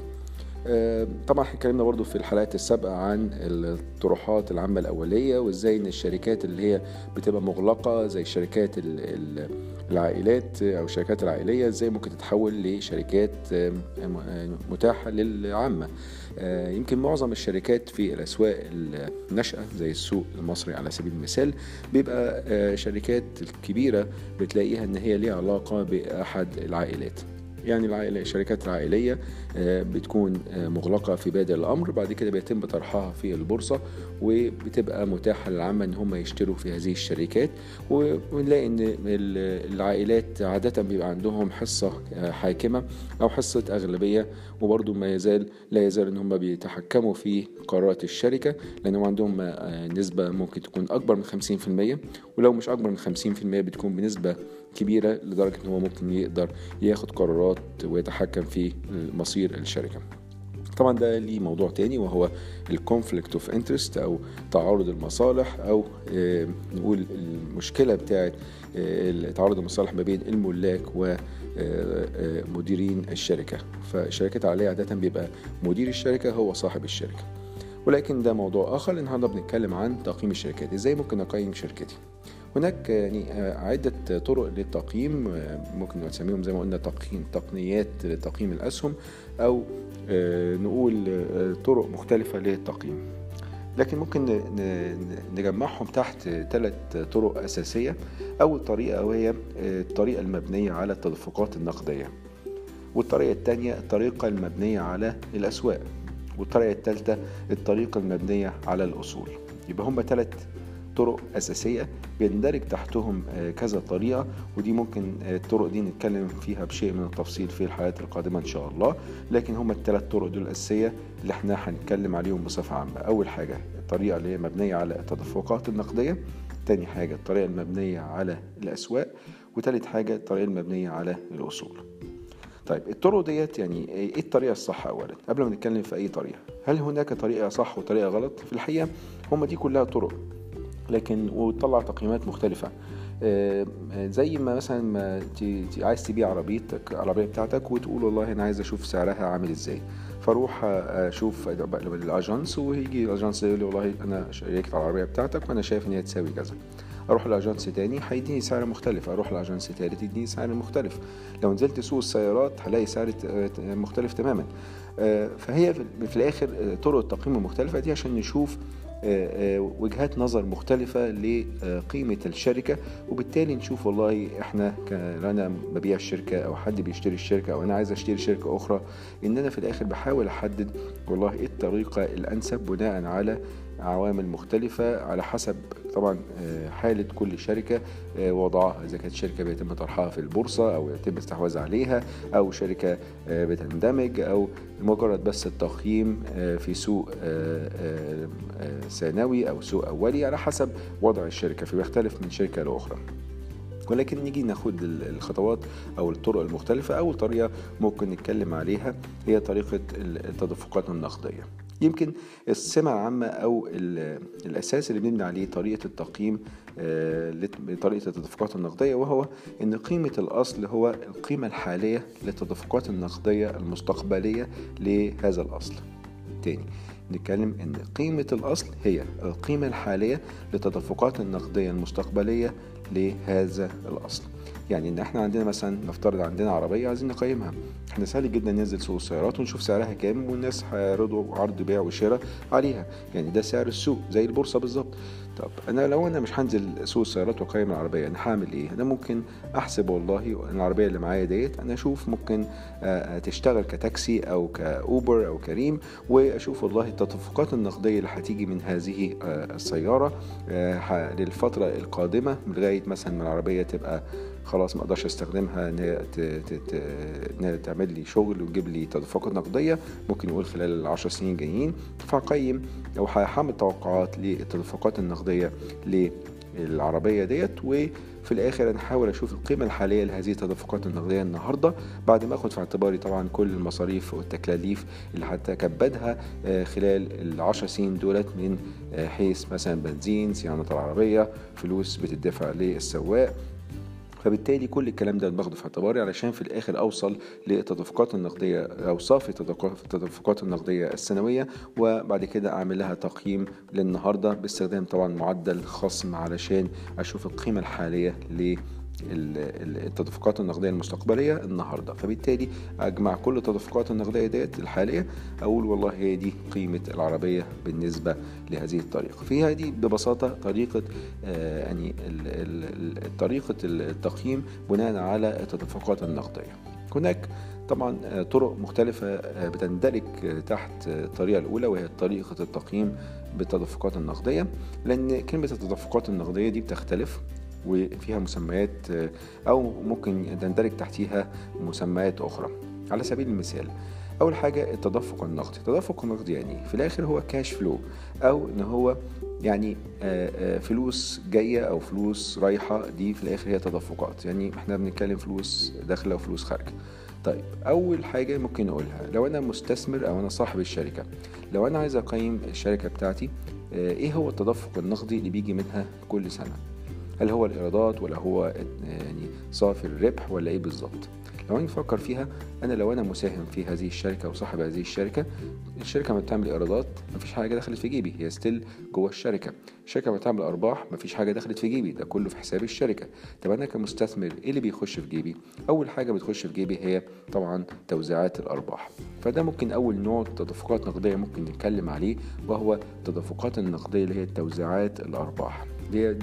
طبعا 1.26 1.46
اتكلمنا 1.54 1.82
برضو 1.82 2.04
في 2.04 2.16
الحلقات 2.16 2.54
السابقة 2.54 2.92
عن 2.96 3.30
الطروحات 3.32 4.50
العامة 4.50 4.80
الأولية 4.80 5.38
وإزاي 5.38 5.76
إن 5.76 5.86
الشركات 5.86 6.44
اللي 6.44 6.62
هي 6.72 6.80
بتبقى 7.16 7.42
مغلقة 7.42 8.06
زي 8.06 8.20
الشركات 8.20 8.78
العائلات 9.92 10.62
أو 10.62 10.84
الشركات 10.84 11.22
العائلية 11.22 11.68
إزاي 11.68 11.90
ممكن 11.90 12.10
تتحول 12.10 12.62
لشركات 12.62 13.30
متاحة 14.70 15.10
للعامة. 15.10 15.88
يمكن 16.68 16.98
معظم 16.98 17.32
الشركات 17.32 17.88
في 17.88 18.14
الأسواق 18.14 18.56
الناشئة 19.30 19.64
زي 19.76 19.90
السوق 19.90 20.24
المصري 20.38 20.74
على 20.74 20.90
سبيل 20.90 21.12
المثال 21.12 21.54
بيبقى 21.92 22.42
شركات 22.76 23.24
كبيرة 23.62 24.08
بتلاقيها 24.40 24.84
إن 24.84 24.96
هي 24.96 25.16
ليها 25.16 25.34
علاقة 25.36 25.82
بأحد 25.82 26.48
العائلات. 26.58 27.20
يعني 27.64 27.86
العائلة 27.86 28.20
الشركات 28.20 28.64
العائلية 28.64 29.18
بتكون 29.66 30.32
مغلقة 30.56 31.16
في 31.16 31.30
بادئ 31.30 31.54
الأمر 31.54 31.90
بعد 31.90 32.12
كده 32.12 32.30
بيتم 32.30 32.60
طرحها 32.60 33.12
في 33.12 33.34
البورصة 33.34 33.80
وبتبقى 34.22 35.06
متاحة 35.06 35.50
للعامة 35.50 35.84
إن 35.84 35.94
هم 35.94 36.14
يشتروا 36.14 36.54
في 36.54 36.72
هذه 36.72 36.92
الشركات 36.92 37.50
ونلاقي 37.90 38.66
إن 38.66 38.96
العائلات 39.72 40.42
عادة 40.42 40.82
بيبقى 40.82 41.08
عندهم 41.08 41.50
حصة 41.50 41.92
حاكمة 42.30 42.84
أو 43.20 43.28
حصة 43.28 43.64
أغلبية 43.70 44.26
وبرضه 44.60 44.92
ما 44.92 45.14
يزال 45.14 45.46
لا 45.70 45.86
يزال 45.86 46.06
إن 46.08 46.16
هم 46.16 46.36
بيتحكموا 46.38 47.14
في 47.14 47.46
قرارات 47.68 48.04
الشركة 48.04 48.54
لأنهم 48.84 49.04
عندهم 49.04 49.40
نسبة 49.98 50.30
ممكن 50.30 50.60
تكون 50.60 50.86
أكبر 50.90 51.16
من 51.16 51.24
50% 51.94 51.98
ولو 52.38 52.52
مش 52.52 52.68
أكبر 52.68 52.90
من 52.90 52.98
50% 52.98 53.02
بتكون 53.44 53.96
بنسبة 53.96 54.36
كبيرة 54.74 55.12
لدرجة 55.22 55.58
إن 55.64 55.70
هو 55.70 55.78
ممكن 55.78 56.12
يقدر 56.12 56.50
ياخد 56.82 57.10
قرارات 57.10 57.58
ويتحكم 57.84 58.42
في 58.42 58.72
مصير 59.14 59.54
الشركة. 59.54 60.00
طبعا 60.76 60.98
ده 60.98 61.18
ليه 61.18 61.40
موضوع 61.40 61.70
تاني 61.70 61.98
وهو 61.98 62.30
ال 62.70 62.77
conflict 62.77 63.32
of 63.32 63.50
interest 63.50 63.98
أو 63.98 64.18
تعارض 64.50 64.88
المصالح 64.88 65.56
أو 65.60 65.84
نقول 66.74 67.06
المشكلة 67.10 67.94
بتاعه 67.94 68.32
تعارض 69.34 69.58
المصالح 69.58 69.94
ما 69.94 70.02
بين 70.02 70.20
الملاك 70.28 70.82
ومديرين 72.54 73.02
الشركة. 73.10 73.58
فالشركات 73.92 74.44
العائلية 74.44 74.68
عادة 74.68 74.94
بيبقى 74.94 75.28
مدير 75.62 75.88
الشركة 75.88 76.30
هو 76.30 76.52
صاحب 76.52 76.84
الشركة. 76.84 77.24
ولكن 77.86 78.22
ده 78.22 78.32
موضوع 78.32 78.76
آخر 78.76 78.98
النهارده 78.98 79.28
بنتكلم 79.28 79.74
عن 79.74 80.02
تقييم 80.02 80.30
الشركات. 80.30 80.72
إزاي 80.72 80.94
ممكن 80.94 81.20
اقيم 81.20 81.52
شركتي؟ 81.52 81.96
هناك 82.56 82.88
يعني 82.88 83.32
عدة 83.52 84.18
طرق 84.18 84.50
للتقييم 84.56 85.34
ممكن 85.74 86.00
نسميهم 86.00 86.42
زي 86.42 86.52
ما 86.52 86.60
قلنا 86.60 86.76
تقييم 86.76 87.24
تقنيات 87.32 87.88
لتقييم 88.04 88.52
الأسهم 88.52 88.94
أو 89.40 89.62
نقول 90.62 91.24
طرق 91.64 91.88
مختلفة 91.90 92.38
للتقييم. 92.38 92.98
لكن 93.78 93.98
ممكن 93.98 94.40
نجمعهم 95.36 95.86
تحت 95.86 96.28
ثلاث 96.28 96.74
طرق 97.12 97.38
أساسية. 97.38 97.96
أول 98.40 98.64
طريقة 98.64 99.04
وهي 99.04 99.34
الطريقة 99.56 100.20
المبنية 100.20 100.72
على 100.72 100.92
التدفقات 100.92 101.56
النقدية. 101.56 102.08
والطريقة 102.94 103.32
الثانية 103.32 103.72
الطريقة 103.72 104.28
المبنية 104.28 104.80
على 104.80 105.14
الأسواق. 105.34 105.80
والطريقة 106.38 106.72
الثالثة 106.72 107.18
الطريقة 107.50 107.98
المبنية 107.98 108.52
على 108.66 108.84
الأصول. 108.84 109.28
يبقى 109.68 109.86
هم 109.86 110.02
ثلاث 110.02 110.28
طرق 110.96 111.20
أساسية 111.36 111.88
بيندرج 112.18 112.60
تحتهم 112.60 113.22
كذا 113.56 113.80
طريقة 113.80 114.26
ودي 114.56 114.72
ممكن 114.72 115.14
الطرق 115.22 115.66
دي 115.66 115.80
نتكلم 115.80 116.28
فيها 116.28 116.64
بشيء 116.64 116.92
من 116.92 117.04
التفصيل 117.04 117.48
في 117.48 117.64
الحلقات 117.64 118.00
القادمة 118.00 118.38
إن 118.38 118.44
شاء 118.44 118.68
الله. 118.68 118.94
لكن 119.30 119.56
هم 119.56 119.70
الثلاث 119.70 120.02
طرق 120.02 120.26
دول 120.28 120.42
الأساسية 120.42 120.92
اللي 121.22 121.32
إحنا 121.32 121.54
هنتكلم 121.54 122.16
عليهم 122.16 122.44
بصفة 122.44 122.76
عامة. 122.76 123.00
أول 123.00 123.28
حاجة 123.28 123.56
الطريقة 123.78 124.16
اللي 124.16 124.28
هي 124.28 124.38
مبنية 124.38 124.74
على 124.74 124.96
التدفقات 125.00 125.68
النقدية. 125.68 126.18
تاني 126.66 126.86
حاجة 126.86 127.14
الطريقة 127.14 127.44
المبنية 127.44 128.00
على 128.00 128.38
الأسواق. 128.62 129.12
وتالت 129.56 129.86
حاجة 129.86 130.14
الطريقة 130.14 130.44
المبنية 130.44 130.90
على 130.90 131.16
الأصول. 131.30 131.78
طيب 132.66 132.82
الطرق 132.88 133.24
ديت 133.26 133.58
يعني 133.58 133.88
إيه 133.88 134.18
الطريقة 134.18 134.52
الصح 134.52 134.86
اولا؟ 134.86 135.14
قبل 135.28 135.42
ما 135.42 135.50
نتكلم 135.50 135.82
في 135.82 135.94
أي 135.94 136.08
طريقة 136.08 136.38
هل 136.64 136.76
هناك 136.78 137.12
طريقة 137.12 137.48
صح 137.48 137.78
وطريقة 137.78 138.08
غلط؟ 138.08 138.40
في 138.40 138.52
الحقيقة 138.52 138.88
هم 139.32 139.44
دي 139.44 139.56
كلها 139.56 139.84
طرق. 139.84 140.12
لكن 140.90 141.28
وتطلع 141.32 141.82
تقييمات 141.82 142.28
مختلفة. 142.28 142.70
زي 143.94 144.36
ما 144.38 144.54
مثلا 144.54 144.82
ما 144.82 145.22
عايز 145.80 146.02
تبيع 146.02 146.30
عربيتك 146.30 146.92
العربية 146.92 147.24
بتاعتك 147.24 147.70
وتقول 147.70 148.04
والله 148.04 148.32
أنا 148.32 148.42
عايز 148.42 148.60
أشوف 148.60 148.86
سعرها 148.86 149.26
عامل 149.26 149.50
إزاي. 149.50 149.80
فأروح 150.20 150.60
أشوف 150.64 151.48
الأجانس 151.48 152.58
ويجي 152.58 153.04
الأجانس 153.04 153.42
يقول 153.42 153.58
لي 153.58 153.64
والله 153.64 153.94
أنا 154.04 154.26
شيكت 154.30 154.74
على 154.74 154.82
العربية 154.82 155.04
بتاعتك 155.04 155.48
وأنا 155.48 155.62
شايف 155.62 155.86
إن 155.86 155.92
هي 155.92 156.02
تساوي 156.02 156.30
كذا. 156.30 156.54
أروح 157.10 157.26
لاجانس 157.26 157.64
تاني 157.64 158.00
هيديني 158.08 158.40
سعر 158.40 158.66
مختلف. 158.66 159.08
أروح 159.08 159.32
لاجانس 159.32 159.68
تالت 159.68 160.02
يديني 160.02 160.26
سعر 160.26 160.48
مختلف. 160.54 160.98
لو 161.42 161.52
نزلت 161.52 161.80
سوق 161.80 161.98
السيارات 161.98 162.52
هلاقي 162.60 162.86
سعر 162.86 163.12
مختلف 163.58 164.12
تماما. 164.12 164.44
فهي 165.38 165.74
في 166.06 166.16
الآخر 166.16 166.76
طرق 166.82 166.98
التقييم 166.98 167.36
المختلفة 167.36 167.78
دي 167.78 167.92
عشان 167.92 168.14
نشوف 168.14 168.56
وجهات 169.80 170.18
نظر 170.18 170.46
مختلفة 170.46 171.10
لقيمة 171.10 172.18
الشركة 172.26 172.76
وبالتالي 173.08 173.54
نشوف 173.54 173.86
والله 173.86 174.28
إحنا 174.40 174.74
أنا 175.30 175.52
ببيع 175.74 175.96
الشركة 175.96 176.38
أو 176.38 176.56
حد 176.56 176.80
بيشتري 176.80 177.14
الشركة 177.14 177.52
أو 177.52 177.62
أنا 177.62 177.74
عايز 177.74 177.92
أشتري 177.92 178.18
شركة 178.18 178.56
أخرى 178.56 178.80
إن 179.24 179.38
أنا 179.38 179.50
في 179.50 179.58
الآخر 179.58 179.84
بحاول 179.84 180.26
أحدد 180.26 180.70
والله 181.08 181.32
إيه 181.32 181.46
الطريقة 181.46 182.04
الأنسب 182.04 182.60
بناء 182.60 183.04
على 183.04 183.38
عوامل 183.82 184.26
مختلفة 184.26 185.02
على 185.04 185.22
حسب 185.22 185.56
طبعا 185.94 186.18
حالة 186.70 187.04
كل 187.14 187.38
شركة 187.38 187.80
وضعها 188.18 188.84
إذا 188.84 188.96
كانت 188.96 189.14
شركة 189.14 189.44
بيتم 189.44 189.72
طرحها 189.72 190.08
في 190.08 190.18
البورصة 190.18 190.74
أو 190.74 190.90
يتم 190.90 191.12
الاستحواذ 191.12 191.58
عليها 191.58 192.02
أو 192.34 192.50
شركة 192.50 192.98
بتندمج 193.28 194.20
أو 194.20 194.48
مجرد 194.80 195.24
بس 195.24 195.46
التقييم 195.46 196.22
في 196.58 196.74
سوق 196.74 197.10
ثانوي 198.88 199.48
أو 199.50 199.60
سوق 199.60 199.86
أولي 199.88 200.24
على 200.24 200.38
حسب 200.38 200.70
وضع 201.02 201.26
الشركة 201.26 201.66
فبيختلف 201.66 202.22
من 202.22 202.30
شركة 202.30 202.62
لأخرى 202.62 202.98
ولكن 203.90 204.24
نيجي 204.24 204.42
ناخد 204.42 204.74
الخطوات 204.82 205.58
أو 205.98 206.10
الطرق 206.10 206.40
المختلفة 206.40 206.98
أول 206.98 207.14
طريقة 207.14 207.50
ممكن 207.80 208.10
نتكلم 208.10 208.54
عليها 208.54 208.94
هي 209.26 209.40
طريقة 209.40 209.80
التدفقات 209.96 210.90
النقدية. 210.90 211.46
يمكن 211.82 212.12
السمة 212.48 212.92
العامة 212.92 213.26
أو 213.26 213.68
الأساس 214.46 214.90
اللي 214.90 215.00
بنبني 215.00 215.22
عليه 215.22 215.46
طريقة 215.46 215.84
التقييم 215.84 216.38
بطريقة 217.58 218.08
التدفقات 218.08 218.56
النقدية 218.56 218.94
وهو 218.94 219.26
أن 219.62 219.76
قيمة 219.76 220.12
الأصل 220.18 220.66
هو 220.66 220.90
القيمة 220.90 221.46
الحالية 221.46 222.06
للتدفقات 222.24 222.90
النقدية 222.90 223.50
المستقبلية 223.50 224.48
لهذا 224.80 225.42
الأصل. 225.42 225.74
تاني 226.42 226.64
نتكلم 227.12 227.54
إن 227.60 227.76
قيمة 227.94 228.26
الأصل 228.32 228.66
هي 228.84 229.04
القيمة 229.22 229.66
الحالية 229.66 230.20
للتدفقات 230.52 231.20
النقدية 231.20 231.70
المستقبلية 231.70 232.54
لهذا 232.92 233.70
الأصل. 233.88 234.22
يعني 234.70 234.88
إن 234.88 234.98
إحنا 234.98 235.20
عندنا 235.22 235.44
مثلا 235.44 235.76
نفترض 235.88 236.20
عندنا 236.20 236.50
عربية 236.50 236.88
عايزين 236.88 237.08
نقيمها. 237.08 237.52
إحنا 237.92 238.04
سهل 238.04 238.32
جدا 238.32 238.52
ننزل 238.52 238.80
سوق 238.80 238.96
السيارات 238.96 239.40
ونشوف 239.40 239.62
سعرها 239.62 239.92
كام 239.92 240.30
والناس 240.30 240.64
هيعرضوا 240.72 241.34
عرض 241.36 241.62
بيع 241.62 241.80
وشراء 241.80 242.20
عليها. 242.52 242.86
يعني 243.14 243.30
ده 243.30 243.42
سعر 243.42 243.66
السوق 243.66 243.98
زي 244.10 244.24
البورصة 244.24 244.58
بالظبط. 244.58 244.94
طب 245.38 245.50
أنا 245.68 245.86
لو 245.86 246.06
أنا 246.06 246.20
مش 246.20 246.38
هنزل 246.40 246.68
سوق 246.84 247.00
السيارات 247.00 247.40
وأقيم 247.42 247.70
العربية 247.70 248.06
أنا 248.06 248.18
هعمل 248.18 248.52
إيه؟ 248.52 248.70
أنا 248.70 248.84
ممكن 248.84 249.22
أحسب 249.56 249.90
والله 249.90 250.36
العربية 250.50 250.86
اللي 250.86 250.98
معايا 250.98 251.24
ديت 251.24 251.58
أنا 251.58 251.74
أشوف 251.74 252.08
ممكن 252.08 252.44
تشتغل 253.22 253.62
كتاكسي 253.64 254.20
أو 254.20 254.48
كأوبر 254.48 255.26
أو 255.26 255.38
كريم 255.38 255.80
وأشوف 256.08 256.64
والله 256.64 256.88
التدفقات 256.88 257.54
النقدية 257.54 257.98
اللي 257.98 258.08
هتيجي 258.12 258.46
من 258.46 258.62
هذه 258.62 259.14
السيارة 259.54 260.12
للفترة 261.18 261.64
القادمة 261.68 262.36
لغاية 262.46 262.82
مثلا 262.86 263.14
ما 263.14 263.22
العربية 263.22 263.62
تبقى 263.62 264.02
خلاص 264.44 264.76
ما 264.76 264.82
أقدرش 264.82 265.04
استخدمها 265.04 265.68
انها 267.40 267.56
تعمل 267.56 267.92
لي 267.92 268.04
شغل 268.04 268.42
وتجيب 268.42 268.68
لي 268.68 268.86
تدفقات 268.86 269.32
نقدية 269.32 269.78
ممكن 270.08 270.28
يقول 270.28 270.44
خلال 270.44 270.80
العشر 270.80 271.08
سنين 271.08 271.36
جايين 271.36 271.74
فهقيم 271.98 272.62
أو 272.98 273.04
هعمل 273.06 273.56
توقعات 273.56 274.18
للتدفقات 274.18 274.98
النقدية 274.98 275.52
للعربية 276.58 277.24
ديت 277.24 277.50
وفي 277.64 278.32
الآخر 278.32 278.70
أنا 278.70 278.78
هحاول 278.78 279.08
أشوف 279.08 279.32
القيمة 279.32 279.64
الحالية 279.64 280.04
لهذه 280.04 280.30
التدفقات 280.30 280.86
النقدية 280.86 281.22
النهارده. 281.22 281.74
بعد 282.06 282.24
ما 282.24 282.34
آخد 282.34 282.52
في 282.52 282.58
اعتباري 282.58 282.98
طبعا 282.98 283.28
كل 283.32 283.46
المصاريف 283.46 284.14
والتكاليف 284.14 284.84
اللي 285.14 285.26
هتكبدها 285.26 286.18
خلال 286.64 287.20
العشر 287.32 287.66
سنين 287.66 287.98
دولت 287.98 288.26
من 288.36 288.58
حيث 289.08 289.52
مثلا 289.52 289.82
بنزين 289.82 290.34
صيانة 290.34 290.64
العربية 290.70 291.28
فلوس 291.56 291.96
بتدفع 291.96 292.50
للسواق. 292.50 293.34
فبالتالي 294.24 294.66
كل 294.66 294.88
الكلام 294.88 295.18
ده 295.18 295.28
باخده 295.28 295.56
في 295.56 295.64
اعتباري 295.64 296.00
علشان 296.00 296.30
في 296.32 296.42
الآخر 296.42 296.78
اوصل 296.78 297.16
للتدفقات 297.46 298.14
النقدية 298.14 298.62
أو 298.62 298.98
صافي 298.98 299.28
التدفقات 299.28 300.42
النقدية 300.42 300.86
السنوية 300.86 301.46
وبعد 301.78 302.24
كده 302.24 302.52
اعمل 302.52 302.78
لها 302.78 302.94
تقييم 302.94 303.44
للنهاردة 303.72 304.34
باستخدام 304.34 304.84
طبعا 304.84 305.08
معدل 305.08 305.62
خصم 305.62 306.14
علشان 306.14 306.68
أشوف 306.98 307.26
القيمة 307.26 307.60
الحالية 307.60 308.14
ل 308.30 308.56
التدفقات 309.02 310.40
النقدية 310.40 310.70
المستقبلية 310.70 311.36
النهارده. 311.36 311.94
فبالتالي 311.94 312.48
أجمع 312.80 313.14
كل 313.14 313.36
التدفقات 313.36 313.90
النقدية 313.90 314.26
ديت 314.26 314.58
الحالية 314.58 315.06
أقول 315.42 315.64
والله 315.64 315.92
هي 315.92 316.16
دي 316.16 316.34
قيمة 316.54 316.80
العربية 316.94 317.46
بالنسبة 317.64 318.16
لهذه 318.50 318.78
الطريقة. 318.78 319.24
فيها 319.24 319.52
دي 319.52 319.70
ببساطة 319.70 320.28
طريقة 320.28 320.82
آه 321.24 321.66
يعني 321.66 321.94
طريقة 323.18 323.54
التقييم 323.64 324.44
بناء 324.70 324.96
على 324.96 325.40
التدفقات 325.42 326.02
النقدية. 326.02 326.52
هناك 326.94 327.28
طبعا 327.68 328.22
طرق 328.22 328.56
مختلفة 328.60 329.16
بتندرج 329.48 330.02
تحت 330.46 330.88
الطريقة 330.88 331.38
الأولى 331.38 331.66
وهي 331.66 331.88
طريقة 331.88 332.42
التقييم 332.42 332.96
بالتدفقات 333.38 333.96
النقدية. 333.96 334.46
لأن 334.84 335.20
كلمة 335.20 335.44
التدفقات 335.44 336.08
النقدية 336.08 336.48
دي 336.48 336.60
بتختلف. 336.60 337.20
وفيها 337.66 338.18
مسميات 338.18 338.86
أو 339.48 339.82
ممكن 339.82 340.36
تندرج 340.40 340.76
تحتيها 340.76 341.32
مسميات 341.60 342.20
أخرى. 342.20 342.50
على 342.90 343.02
سبيل 343.04 343.28
المثال 343.28 343.68
أول 344.20 344.34
حاجة 344.34 344.74
التدفق 344.74 345.24
النقدي. 345.24 345.58
التدفق 345.58 346.04
النقدي 346.04 346.32
يعني 346.32 346.64
في 346.68 346.74
الآخر 346.74 347.04
هو 347.04 347.20
كاش 347.20 347.52
فلو 347.52 347.78
أو 348.22 348.48
إن 348.48 348.60
هو 348.60 348.96
يعني 349.42 349.76
فلوس 350.60 351.20
جاية 351.30 351.60
أو 351.60 351.78
فلوس 351.78 352.38
رايحة 352.38 352.88
دي 352.88 353.14
في 353.14 353.22
الآخر 353.22 353.50
هي 353.50 353.58
تدفقات. 353.58 354.24
يعني 354.24 354.54
إحنا 354.54 354.76
بنتكلم 354.76 355.16
فلوس 355.16 355.72
داخلة 355.88 356.14
وفلوس 356.14 356.44
خارجة. 356.44 356.72
طيب 357.24 357.44
أول 357.66 358.04
حاجة 358.04 358.38
ممكن 358.38 358.66
نقولها 358.66 359.06
لو 359.12 359.26
أنا 359.26 359.40
مستثمر 359.40 360.08
أو 360.08 360.20
أنا 360.20 360.28
صاحب 360.28 360.60
الشركة 360.60 361.04
لو 361.52 361.66
أنا 361.66 361.78
عايز 361.78 361.96
أقيم 361.96 362.40
الشركة 362.48 362.88
بتاعتي 362.88 363.30
إيه 363.72 364.12
هو 364.12 364.28
التدفق 364.28 364.78
النقدي 364.78 365.18
اللي 365.18 365.30
بيجي 365.30 365.52
منها 365.52 365.86
كل 366.08 366.30
سنة؟ 366.30 366.52
هل 367.22 367.30
هو 367.30 367.46
الإيرادات 367.46 368.02
ولا 368.02 368.16
هو 368.16 368.54
يعني 368.88 369.26
صافي 369.52 369.84
الربح 369.84 370.32
ولا 370.32 370.50
إيه 370.50 370.58
بالظبط؟ 370.58 371.08
لو 371.50 371.56
أنا 371.56 371.64
نفكر 371.64 371.98
فيها 371.98 372.28
أنا 372.62 372.72
لو 372.72 372.92
أنا 372.92 373.02
مساهم 373.02 373.44
في 373.44 373.64
هذه 373.64 373.86
الشركة 373.86 374.26
أو 374.26 374.32
صاحب 374.32 374.60
هذه 374.60 374.80
الشركة 374.80 375.26
الشركة 375.80 376.14
ما 376.14 376.20
بتعمل 376.20 376.50
إيرادات 376.50 376.86
مفيش 377.14 377.32
حاجة 377.32 377.54
دخلت 377.54 377.78
في 377.78 377.88
جيبي 377.88 378.14
هي 378.18 378.30
still 378.30 378.64
جوه 378.94 379.08
الشركة. 379.10 379.52
الشركة 379.84 380.10
ما 380.10 380.16
بتعمل 380.16 380.40
أرباح 380.42 380.86
مفيش 380.92 381.14
حاجة 381.14 381.32
دخلت 381.32 381.58
في 381.58 381.68
جيبي 381.68 381.92
ده 381.92 382.04
كله 382.04 382.28
في 382.28 382.36
حساب 382.36 382.62
الشركة. 382.62 383.06
طب 383.42 383.50
أنا 383.50 383.66
كمستثمر 383.66 384.32
إيه 384.44 384.50
اللي 384.50 384.60
بيخش 384.60 385.00
في 385.00 385.08
جيبي؟ 385.08 385.36
أول 385.68 385.90
حاجة 385.90 386.12
بتخش 386.12 386.46
في 386.46 386.52
جيبي 386.52 386.78
هي 386.78 387.02
طبعا 387.32 387.64
توزيعات 387.88 388.40
الأرباح. 388.40 388.90
فده 389.20 389.42
ممكن 389.42 389.72
أول 389.72 389.96
نوع 389.96 390.24
تدفقات 390.24 390.86
نقدية 390.88 391.16
ممكن 391.16 391.44
نتكلم 391.44 391.88
عليه 391.90 392.16
وهو 392.48 392.74
التدفقات 392.74 393.58
النقدية 393.58 394.04
اللي 394.04 394.14
هي 394.14 394.26
توزيعات 394.26 395.00
الأرباح 395.00 395.66
اللي 395.86 395.98
هي 396.00 396.14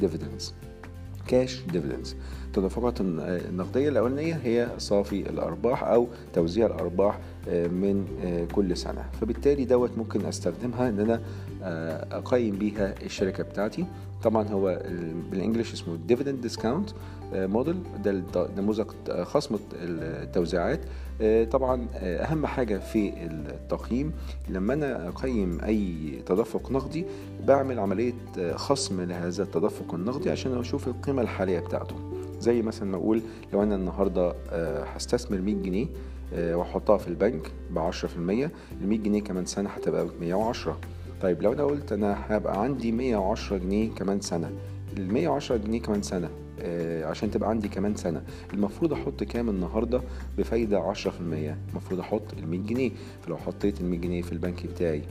cash 1.29 1.61
dividends 1.73 2.15
التدفقات 2.45 3.01
النقدية 3.01 3.89
الأولانية 3.89 4.39
هي 4.43 4.67
صافي 4.77 5.29
الأرباح 5.29 5.83
أو 5.83 6.07
توزيع 6.33 6.65
الأرباح 6.65 7.19
من 7.51 8.05
كل 8.51 8.77
سنة. 8.77 9.05
فبالتالي 9.21 9.65
دوت 9.65 9.97
ممكن 9.97 10.25
أستخدمها 10.25 10.89
إن 10.89 10.99
أنا 10.99 11.21
أقيم 12.17 12.57
بيها 12.57 12.95
الشركة 13.05 13.43
بتاعتي. 13.43 13.85
طبعا 14.23 14.47
هو 14.47 14.81
بال 15.31 15.41
English 15.41 15.73
اسمه 15.73 15.97
dividend 16.07 16.41
discount 16.41 16.89
model 17.33 17.75
ده 18.03 18.23
نموذج 18.57 18.85
خصم 19.23 19.55
التوزيعات. 19.73 20.81
طبعا 21.51 21.87
أهم 21.95 22.45
حاجة 22.45 22.77
في 22.77 23.13
التقييم 23.23 24.11
لما 24.49 24.73
أنا 24.73 25.07
أقيم 25.07 25.61
أي 25.61 25.93
تدفق 26.25 26.71
نقدي 26.71 27.05
بعمل 27.47 27.79
عملية 27.79 28.13
خصم 28.55 29.01
لهذا 29.01 29.43
التدفق 29.43 29.93
النقدي 29.93 30.29
عشان 30.31 30.57
أشوف 30.59 30.87
القيمة 30.87 31.21
الحالية 31.21 31.59
بتاعته. 31.59 31.95
زي 32.39 32.61
مثلا 32.61 32.89
ما 32.89 32.97
أقول 32.97 33.21
لو 33.53 33.63
أنا 33.63 33.75
النهارده 33.75 34.33
هستثمر 34.95 35.41
100 35.41 35.55
جنيه 35.55 35.87
وأحطها 36.37 36.97
في 36.97 37.07
البنك 37.07 37.51
ب 37.71 37.91
10% 37.91 38.03
ال 38.15 38.49
100 38.87 38.99
جنيه 38.99 39.21
كمان 39.21 39.45
سنة 39.45 39.69
هتبقى 39.69 40.07
110 40.21 40.77
طيب 41.21 41.41
لو 41.41 41.53
أنا 41.53 41.63
قلت 41.63 41.91
أنا 41.91 42.17
هبقى 42.27 42.61
عندي 42.63 42.91
110 42.91 43.57
جنيه 43.57 43.89
كمان 43.89 44.21
سنة 44.21 44.51
ال 44.97 45.13
110 45.13 45.57
جنيه 45.57 45.81
كمان 45.81 46.01
سنة 46.01 46.29
آه 46.61 47.05
عشان 47.05 47.31
تبقى 47.31 47.49
عندي 47.49 47.67
كمان 47.67 47.95
سنة 47.95 48.21
المفروض 48.53 48.93
أحط 48.93 49.23
كام 49.23 49.49
النهاردة؟ 49.49 50.01
بفايدة 50.37 50.79
عشرة 50.79 51.11
في 51.11 51.19
المية 51.19 51.57
المفروض 51.71 51.99
أحط 51.99 52.33
المية 52.37 52.59
جنيه 52.59 52.91
فلو 53.21 53.37
حطيت 53.37 53.81
المية 53.81 53.97
جنيه 53.97 54.21
في 54.21 54.31
البنك 54.31 54.65
بتاعي 54.67 55.01